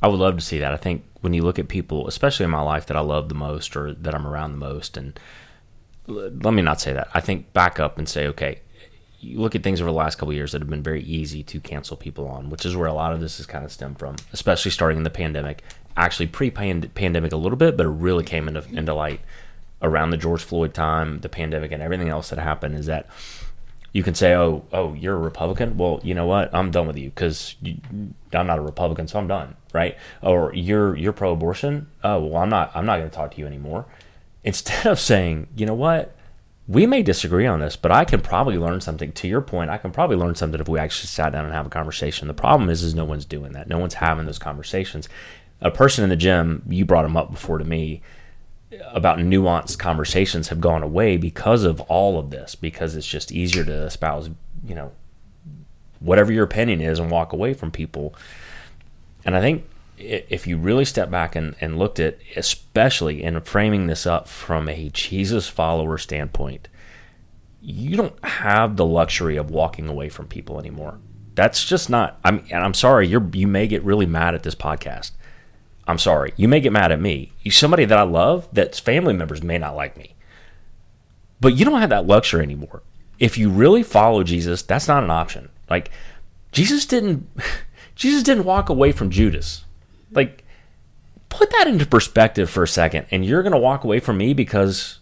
[0.00, 0.72] I would love to see that.
[0.72, 3.34] I think when you look at people, especially in my life that I love the
[3.34, 5.18] most or that I'm around the most, and
[6.06, 7.08] let me not say that.
[7.12, 8.60] I think back up and say, okay,
[9.20, 11.60] you look at things over the last couple years that have been very easy to
[11.60, 14.16] cancel people on, which is where a lot of this has kind of stemmed from,
[14.32, 15.62] especially starting in the pandemic.
[15.96, 19.20] Actually, pre-pandemic a little bit, but it really came into, into light
[19.82, 22.76] around the George Floyd time, the pandemic, and everything else that happened.
[22.76, 23.08] Is that
[23.92, 26.54] you can say, "Oh, oh, you're a Republican." Well, you know what?
[26.54, 29.96] I'm done with you because I'm not a Republican, so I'm done, right?
[30.22, 31.88] Or you're you're pro-abortion.
[32.04, 32.70] Oh, well, I'm not.
[32.74, 33.86] I'm not going to talk to you anymore.
[34.44, 36.14] Instead of saying, you know what,
[36.68, 39.10] we may disagree on this, but I can probably learn something.
[39.12, 41.66] To your point, I can probably learn something if we actually sat down and have
[41.66, 42.28] a conversation.
[42.28, 43.68] The problem is, is no one's doing that.
[43.68, 45.08] No one's having those conversations.
[45.62, 48.02] A person in the gym, you brought him up before to me
[48.92, 53.64] about nuanced conversations have gone away because of all of this because it's just easier
[53.64, 54.28] to espouse
[54.66, 54.92] you know
[56.00, 58.14] whatever your opinion is and walk away from people
[59.24, 59.64] and i think
[59.98, 64.68] if you really step back and, and looked at especially in framing this up from
[64.68, 66.68] a jesus follower standpoint
[67.60, 70.98] you don't have the luxury of walking away from people anymore
[71.34, 74.54] that's just not i'm and i'm sorry you're you may get really mad at this
[74.54, 75.12] podcast
[75.88, 76.34] I'm sorry.
[76.36, 77.32] You may get mad at me.
[77.40, 80.14] You somebody that I love, that's family members may not like me.
[81.40, 82.82] But you don't have that luxury anymore.
[83.18, 85.48] If you really follow Jesus, that's not an option.
[85.70, 85.90] Like
[86.52, 87.26] Jesus didn't
[87.96, 89.64] Jesus didn't walk away from Judas.
[90.10, 90.44] Like
[91.28, 94.32] put that into perspective for a second and you're going to walk away from me
[94.34, 94.98] because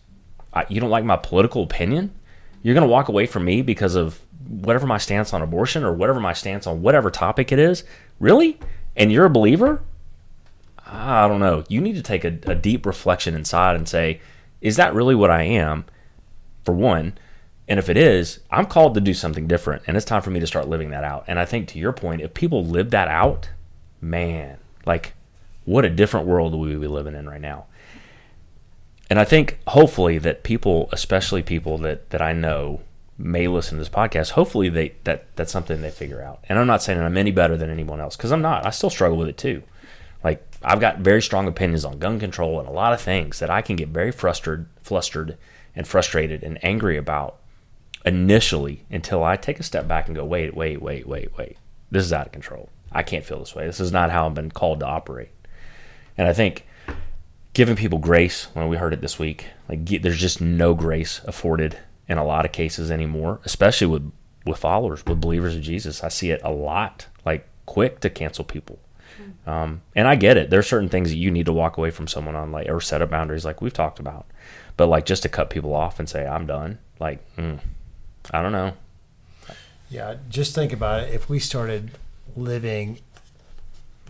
[0.52, 2.12] I, you don't like my political opinion?
[2.62, 5.92] You're going to walk away from me because of whatever my stance on abortion or
[5.92, 7.84] whatever my stance on whatever topic it is?
[8.18, 8.58] Really?
[8.96, 9.82] And you're a believer?
[10.86, 11.64] I don't know.
[11.68, 14.20] You need to take a, a deep reflection inside and say,
[14.60, 15.84] is that really what I am?
[16.64, 17.18] For one.
[17.68, 19.82] And if it is, I'm called to do something different.
[19.86, 21.24] And it's time for me to start living that out.
[21.26, 23.50] And I think to your point, if people live that out,
[24.00, 25.14] man, like
[25.64, 27.66] what a different world we would be living in right now.
[29.10, 32.80] And I think hopefully that people, especially people that, that I know
[33.18, 36.44] may listen to this podcast, hopefully they that that's something they figure out.
[36.48, 38.66] And I'm not saying I'm any better than anyone else because I'm not.
[38.66, 39.62] I still struggle with it too.
[40.24, 43.50] Like I've got very strong opinions on gun control and a lot of things that
[43.50, 45.36] I can get very frustrated, flustered,
[45.74, 47.38] and frustrated and angry about
[48.04, 51.58] initially until I take a step back and go, wait, wait, wait, wait, wait.
[51.90, 52.70] This is out of control.
[52.92, 53.66] I can't feel this way.
[53.66, 55.30] This is not how I've been called to operate.
[56.16, 56.66] And I think
[57.52, 61.78] giving people grace, when we heard it this week, like there's just no grace afforded
[62.08, 64.12] in a lot of cases anymore, especially with
[64.44, 66.04] with followers, with believers of Jesus.
[66.04, 68.78] I see it a lot, like quick to cancel people
[69.46, 70.50] um, and I get it.
[70.50, 73.02] There's certain things that you need to walk away from someone on, like or set
[73.02, 74.26] up boundaries, like we've talked about.
[74.76, 77.60] But like just to cut people off and say I'm done, like mm,
[78.32, 78.74] I don't know.
[79.88, 81.14] Yeah, just think about it.
[81.14, 81.92] If we started
[82.36, 82.98] living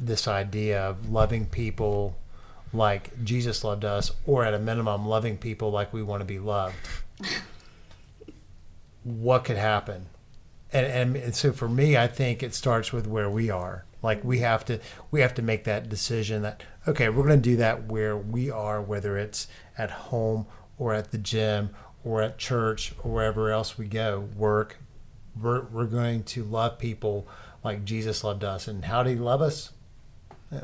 [0.00, 2.16] this idea of loving people
[2.72, 6.38] like Jesus loved us, or at a minimum, loving people like we want to be
[6.38, 6.74] loved,
[9.04, 10.06] what could happen?
[10.72, 13.84] And, and, and so for me, I think it starts with where we are.
[14.02, 14.78] Like we have to
[15.10, 18.50] we have to make that decision that okay, we're going to do that where we
[18.50, 19.48] are, whether it's
[19.78, 20.46] at home
[20.78, 21.70] or at the gym
[22.04, 24.76] or at church or wherever else we go, work.
[25.40, 27.26] We're, we're going to love people
[27.66, 28.66] like Jesus loved us.
[28.66, 29.72] And how did he love us?
[30.50, 30.60] Yeah.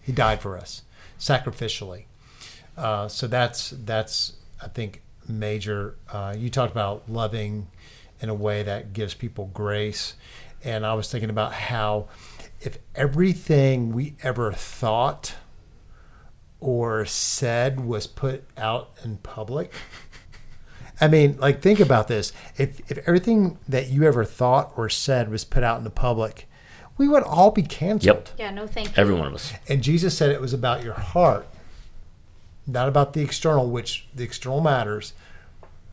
[0.00, 0.82] He died for us
[1.18, 2.04] sacrificially.
[2.76, 5.96] Uh, so that's that's I think major.
[6.10, 7.68] Uh, you talked about loving
[8.20, 10.14] in a way that gives people grace,
[10.64, 12.08] and I was thinking about how
[12.60, 15.36] if everything we ever thought
[16.58, 19.72] or said was put out in public,
[21.00, 22.32] I mean, like, think about this.
[22.58, 26.46] If, if everything that you ever thought or said was put out in the public,
[26.98, 28.04] we would all be canceled.
[28.04, 28.28] Yep.
[28.38, 28.94] Yeah, no thank you.
[28.96, 29.52] Every one of us.
[29.68, 31.48] And Jesus said it was about your heart,
[32.66, 35.14] not about the external, which the external matters,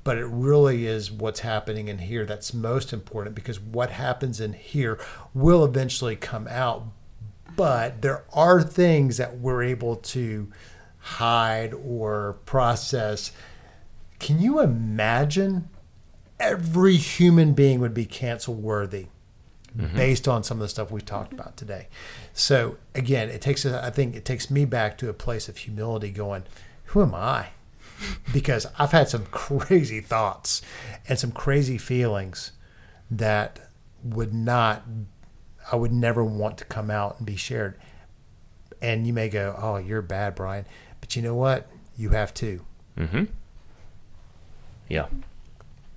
[0.03, 4.53] but it really is what's happening in here that's most important because what happens in
[4.53, 4.99] here
[5.34, 6.84] will eventually come out.
[7.55, 10.51] But there are things that we're able to
[10.99, 13.32] hide or process.
[14.20, 15.70] Can you imagine
[16.39, 19.07] every human being would be cancel worthy?
[19.78, 19.95] Mm-hmm.
[19.95, 21.88] based on some of the stuff we've talked about today.
[22.34, 26.09] So again, it takes I think it takes me back to a place of humility
[26.09, 26.45] going,
[26.86, 27.49] who am I?
[28.34, 30.61] because I've had some crazy thoughts
[31.07, 32.51] and some crazy feelings
[33.09, 33.59] that
[34.03, 34.84] would not,
[35.72, 37.78] I would never want to come out and be shared.
[38.82, 40.65] And you may go, "Oh, you're bad, Brian,"
[41.01, 41.68] but you know what?
[41.97, 42.63] You have too.
[42.95, 43.24] Mm-hmm.
[44.90, 45.08] Yeah.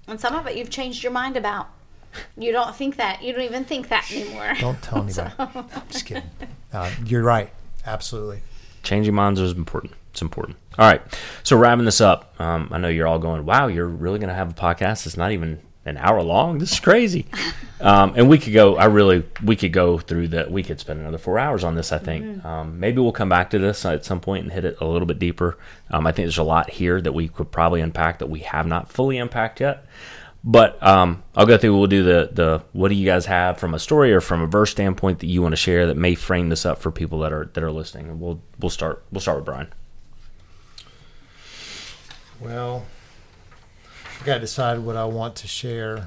[0.09, 1.69] And some of it you've changed your mind about.
[2.37, 3.23] You don't think that.
[3.23, 4.55] You don't even think that anymore.
[4.59, 5.31] Don't tell anybody.
[5.39, 6.25] I'm just kidding.
[6.73, 7.51] Uh, you're right.
[7.87, 8.41] Absolutely.
[8.83, 9.93] Changing minds is important.
[10.11, 10.57] It's important.
[10.79, 11.01] All right.
[11.45, 14.35] So wrapping this up, um, I know you're all going, "Wow, you're really going to
[14.35, 15.07] have a podcast?
[15.07, 16.59] It's not even an hour long.
[16.59, 17.27] This is crazy."
[17.81, 18.77] um, and we could go.
[18.77, 20.51] I really, we could go through that.
[20.51, 21.93] We could spend another four hours on this.
[21.93, 22.45] I think.
[22.45, 25.07] Um, maybe we'll come back to this at some point and hit it a little
[25.07, 25.59] bit deeper.
[25.91, 28.67] Um, I think there's a lot here that we could probably unpack that we have
[28.67, 29.85] not fully unpacked yet.
[30.43, 31.77] But um, I'll go through.
[31.77, 34.47] We'll do the the what do you guys have from a story or from a
[34.47, 37.33] verse standpoint that you want to share that may frame this up for people that
[37.33, 38.09] are that are listening.
[38.09, 39.69] And we'll we'll start we'll start with Brian.
[42.41, 42.87] Well,
[44.21, 46.05] I got to decide what I want to share.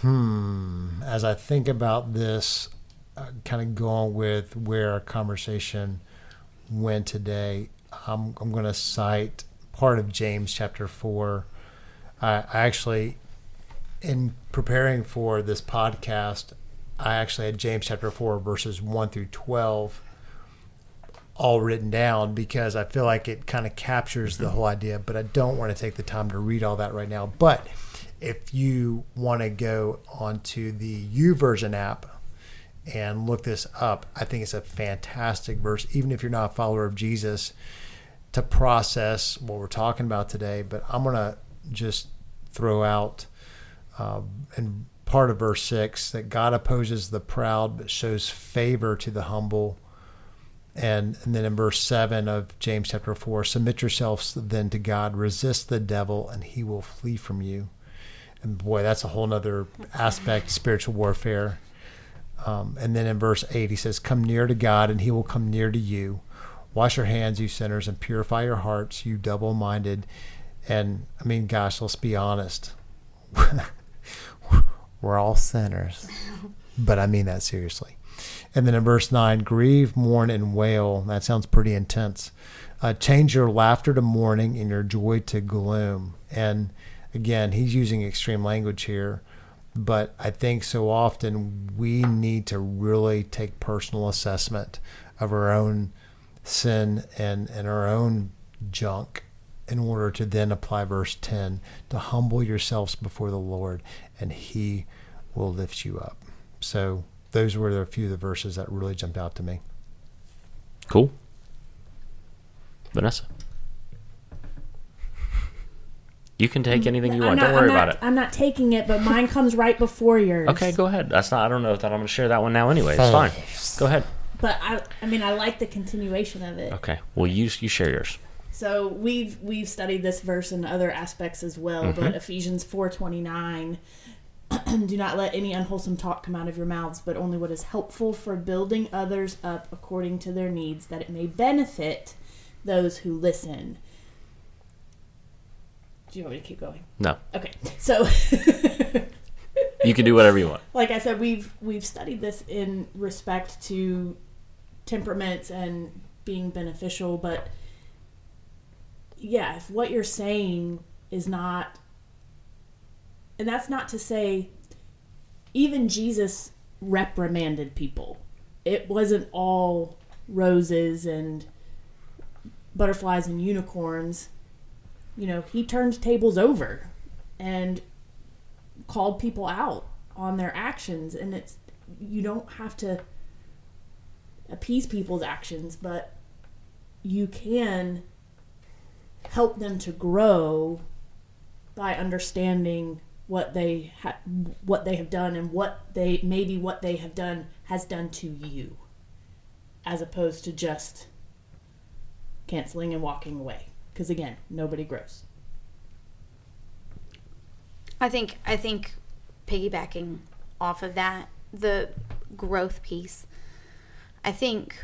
[0.00, 1.02] Hmm.
[1.04, 2.68] As I think about this,
[3.16, 6.00] uh, kind of going with where our conversation
[6.68, 7.68] went today,
[8.08, 11.46] I'm, I'm going to cite part of James chapter 4.
[12.20, 13.16] I, I actually,
[14.02, 16.54] in preparing for this podcast,
[16.98, 20.00] I actually had James chapter 4, verses 1 through 12
[21.38, 25.16] all written down because I feel like it kind of captures the whole idea, but
[25.16, 27.26] I don't want to take the time to read all that right now.
[27.26, 27.66] But
[28.20, 32.06] if you want to go onto the YouVersion app
[32.92, 36.54] and look this up, I think it's a fantastic verse, even if you're not a
[36.54, 37.52] follower of Jesus,
[38.32, 40.62] to process what we're talking about today.
[40.62, 41.38] But I'm going to
[41.70, 42.08] just
[42.50, 43.26] throw out
[43.96, 49.10] um, in part of verse 6 that God opposes the proud but shows favor to
[49.12, 49.78] the humble
[50.78, 55.16] and, and then in verse 7 of James chapter 4, submit yourselves then to God,
[55.16, 57.68] resist the devil, and he will flee from you.
[58.42, 61.58] And boy, that's a whole nother aspect, spiritual warfare.
[62.46, 65.24] Um, and then in verse 8, he says, Come near to God, and he will
[65.24, 66.20] come near to you.
[66.74, 70.06] Wash your hands, you sinners, and purify your hearts, you double minded.
[70.68, 72.72] And I mean, gosh, let's be honest.
[75.02, 76.08] We're all sinners.
[76.80, 77.97] But I mean that seriously.
[78.54, 81.02] And then in verse 9, grieve, mourn, and wail.
[81.02, 82.32] That sounds pretty intense.
[82.80, 86.14] Uh, change your laughter to mourning and your joy to gloom.
[86.30, 86.72] And
[87.12, 89.22] again, he's using extreme language here.
[89.74, 94.80] But I think so often we need to really take personal assessment
[95.20, 95.92] of our own
[96.42, 98.32] sin and, and our own
[98.70, 99.24] junk
[99.68, 103.82] in order to then apply verse 10 to humble yourselves before the Lord
[104.18, 104.86] and he
[105.34, 106.16] will lift you up.
[106.60, 109.60] So those were a few of the verses that really jumped out to me.
[110.88, 111.10] Cool.
[112.92, 113.24] Vanessa.
[116.38, 117.40] You can take anything you I'm want.
[117.40, 117.98] not- Don't worry not- about it.
[118.00, 120.48] I'm not taking it, but mine comes right before yours.
[120.50, 121.10] Okay, go ahead.
[121.10, 121.44] That's not.
[121.44, 122.70] I don't know if that I'm going to share that one now.
[122.70, 123.32] Anyway, it's fine.
[123.78, 124.04] Go ahead.
[124.40, 126.72] But I, I mean, I like the continuation of it.
[126.74, 127.00] Okay.
[127.16, 128.18] Well, you you share yours.
[128.52, 132.00] So we've we've studied this verse in other aspects as well, Mm-hmm.
[132.00, 133.78] but Ephesians four twenty nine.
[134.86, 137.64] Do not let any unwholesome talk come out of your mouths, but only what is
[137.64, 142.14] helpful for building others up according to their needs, that it may benefit
[142.64, 143.78] those who listen.
[146.10, 146.82] Do you want me to keep going?
[146.98, 148.06] No, Okay, so
[149.84, 150.62] you can do whatever you want.
[150.72, 154.16] like I said, we've we've studied this in respect to
[154.86, 157.48] temperaments and being beneficial, but
[159.18, 161.78] yeah, if what you're saying is not
[163.38, 164.48] and that's not to say
[165.54, 168.18] even Jesus reprimanded people.
[168.64, 171.46] It wasn't all roses and
[172.74, 174.28] butterflies and unicorns.
[175.16, 176.88] You know, he turned tables over
[177.38, 177.80] and
[178.86, 179.86] called people out
[180.16, 181.56] on their actions and it's
[182.00, 183.00] you don't have to
[184.50, 186.16] appease people's actions but
[187.02, 188.02] you can
[189.30, 190.80] help them to grow
[191.74, 194.18] by understanding what they ha-
[194.64, 198.26] what they have done and what they maybe what they have done has done to
[198.26, 198.76] you
[199.86, 201.06] as opposed to just
[202.46, 205.24] canceling and walking away because again nobody grows
[208.00, 208.94] I think I think
[209.46, 210.18] piggybacking
[210.60, 211.90] off of that, the
[212.36, 213.26] growth piece.
[214.24, 214.76] I think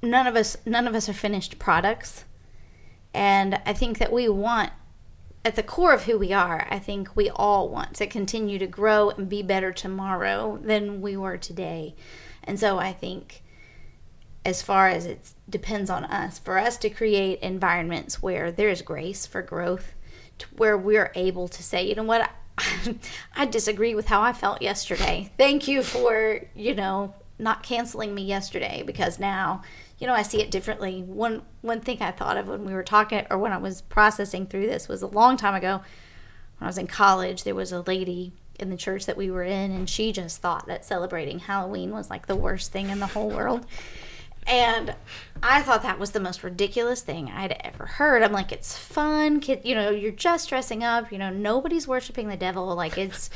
[0.00, 2.24] none of us none of us are finished products.
[3.12, 4.70] And I think that we want
[5.48, 8.66] at the core of who we are, I think we all want to continue to
[8.66, 11.94] grow and be better tomorrow than we were today.
[12.44, 13.42] And so I think
[14.44, 19.24] as far as it depends on us for us to create environments where there's grace
[19.24, 19.94] for growth,
[20.54, 22.30] where we're able to say, you know what,
[23.34, 25.32] I disagree with how I felt yesterday.
[25.38, 29.62] Thank you for, you know, not canceling me yesterday because now,
[29.98, 31.02] you know, I see it differently.
[31.02, 34.46] One one thing I thought of when we were talking or when I was processing
[34.46, 35.80] through this was a long time ago
[36.58, 39.44] when I was in college, there was a lady in the church that we were
[39.44, 43.06] in and she just thought that celebrating Halloween was like the worst thing in the
[43.06, 43.66] whole world.
[44.46, 44.94] And
[45.42, 48.22] I thought that was the most ridiculous thing I'd ever heard.
[48.22, 49.60] I'm like, it's fun, kid.
[49.62, 51.12] You know, you're just dressing up.
[51.12, 52.74] You know, nobody's worshiping the devil.
[52.74, 53.28] Like it's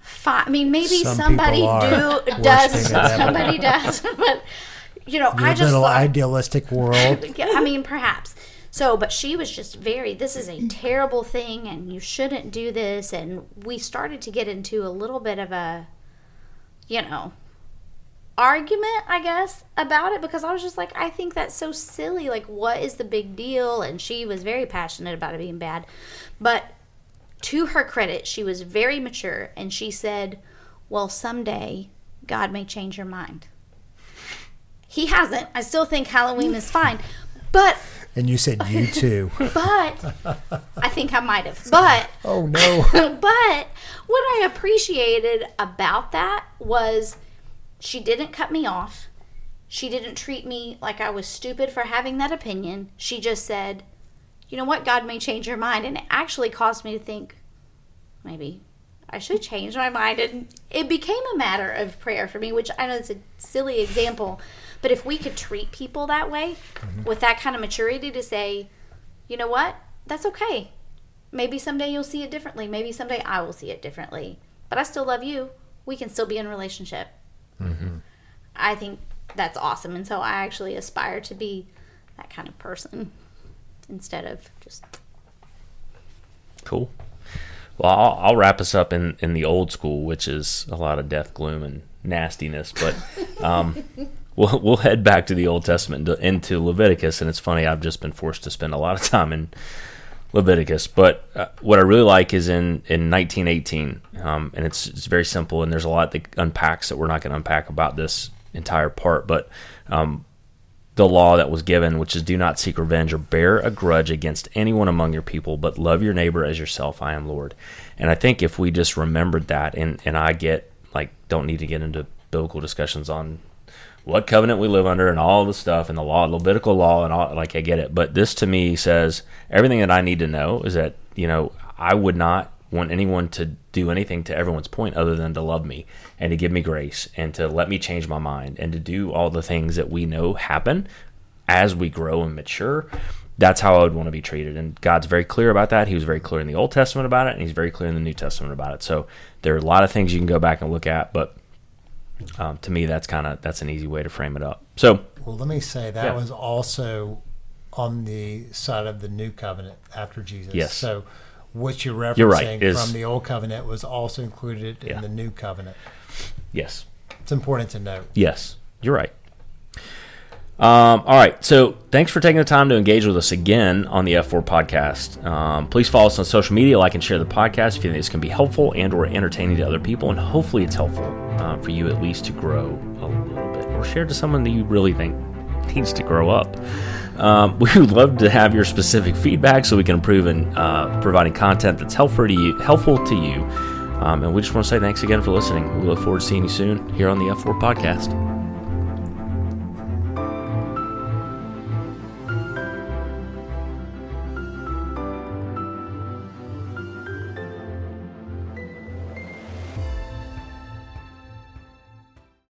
[0.00, 0.44] fine.
[0.46, 2.72] I mean, maybe Some somebody do does.
[2.74, 3.18] worshiping the devil.
[3.18, 4.42] Somebody does, but
[5.06, 7.24] you know, I Your just little thought, idealistic world.
[7.36, 8.34] yeah, I mean, perhaps.
[8.70, 12.72] So, but she was just very, this is a terrible thing and you shouldn't do
[12.72, 13.12] this.
[13.12, 15.88] And we started to get into a little bit of a,
[16.88, 17.32] you know,
[18.38, 22.30] argument, I guess, about it because I was just like, I think that's so silly.
[22.30, 23.82] Like, what is the big deal?
[23.82, 25.86] And she was very passionate about it being bad.
[26.40, 26.64] But
[27.42, 30.38] to her credit, she was very mature and she said,
[30.88, 31.90] Well, someday
[32.26, 33.48] God may change your mind.
[34.92, 35.48] He hasn't.
[35.54, 36.98] I still think Halloween is fine.
[37.50, 37.78] But
[38.14, 39.30] And you said you too.
[39.38, 40.14] but
[40.76, 41.66] I think I might have.
[41.70, 42.84] But Oh no.
[42.92, 43.68] but
[44.06, 47.16] what I appreciated about that was
[47.80, 49.08] she didn't cut me off.
[49.66, 52.90] She didn't treat me like I was stupid for having that opinion.
[52.98, 53.84] She just said,
[54.50, 54.84] "You know what?
[54.84, 57.36] God may change your mind." And it actually caused me to think
[58.22, 58.60] maybe
[59.08, 62.70] I should change my mind and it became a matter of prayer for me, which
[62.78, 64.38] I know it's a silly example,
[64.82, 66.56] but if we could treat people that way
[67.04, 68.68] with that kind of maturity to say,
[69.28, 69.76] "You know what?
[70.06, 70.72] That's okay
[71.32, 72.68] maybe someday you'll see it differently.
[72.68, 74.38] Maybe someday I will see it differently.
[74.68, 75.50] But I still love you.
[75.84, 77.08] We can still be in a relationship.
[78.54, 79.00] I think
[79.34, 79.96] that's awesome.
[79.96, 81.66] And so I actually aspire to be
[82.16, 83.10] that kind of person
[83.88, 84.84] instead of just.
[86.64, 86.90] Cool.
[87.78, 90.98] Well, I'll, I'll wrap us up in, in the old school, which is a lot
[90.98, 92.72] of death, gloom, and nastiness.
[92.72, 92.94] But
[93.42, 93.82] um,
[94.36, 97.66] we'll we'll head back to the Old Testament into- Leviticus, and it's funny.
[97.66, 99.50] I've just been forced to spend a lot of time in
[100.32, 105.06] Leviticus, but uh, what I really like is in in 1918, um, and it's it's
[105.06, 107.96] very simple, and there's a lot that unpacks that we're not going to unpack about
[107.96, 109.48] this entire part, but
[109.88, 110.24] um,
[110.94, 114.10] the law that was given, which is do not seek revenge or bear a grudge
[114.10, 117.00] against anyone among your people, but love your neighbor as yourself.
[117.00, 117.54] I am Lord.
[117.98, 121.60] And I think if we just remembered that, and, and I get like, don't need
[121.60, 123.38] to get into biblical discussions on
[124.04, 127.12] what covenant we live under and all the stuff and the law, Levitical law, and
[127.12, 127.94] all, like, I get it.
[127.94, 131.52] But this to me says everything that I need to know is that, you know,
[131.78, 135.64] I would not want anyone to do anything to everyone's point other than to love
[135.64, 135.86] me
[136.18, 139.12] and to give me grace and to let me change my mind and to do
[139.12, 140.88] all the things that we know happen
[141.46, 142.86] as we grow and mature.
[143.38, 144.56] That's how I would want to be treated.
[144.56, 145.88] And God's very clear about that.
[145.88, 147.94] He was very clear in the Old Testament about it, and He's very clear in
[147.94, 148.82] the New Testament about it.
[148.82, 149.06] So
[149.42, 151.36] there are a lot of things you can go back and look at, but
[152.38, 154.64] um, to me, that's kind of that's an easy way to frame it up.
[154.76, 156.14] So Well, let me say that Yeah.
[156.14, 157.22] was also
[157.74, 160.54] on the side of the new covenant after Jesus.
[160.54, 160.74] Yes.
[160.74, 161.04] So
[161.52, 164.96] what you're referencing You're right, is- from the old covenant was also included Yeah.
[164.96, 165.76] in the new covenant.
[166.52, 166.84] yes,
[167.20, 168.06] It's important to note.
[168.14, 169.12] Yes, you're right.
[170.58, 174.04] Um, all right, so thanks for taking the time to engage with us again on
[174.04, 175.24] the F4 podcast.
[175.24, 177.94] Um, please follow us on social media, like and share the podcast if you think
[177.94, 181.04] this can be helpful and or entertaining to other people, and hopefully it's helpful
[181.40, 182.66] uh, for you at least to grow
[183.00, 185.16] a little bit, or share to someone that you really think
[185.74, 186.56] needs to grow up.
[187.18, 191.00] Um, we would love to have your specific feedback so we can improve in uh,
[191.00, 192.56] providing content that's helpful to you.
[192.58, 193.42] Helpful to you.
[194.02, 195.80] Um, and we just want to say thanks again for listening.
[195.80, 198.31] We look forward to seeing you soon here on the F4 podcast.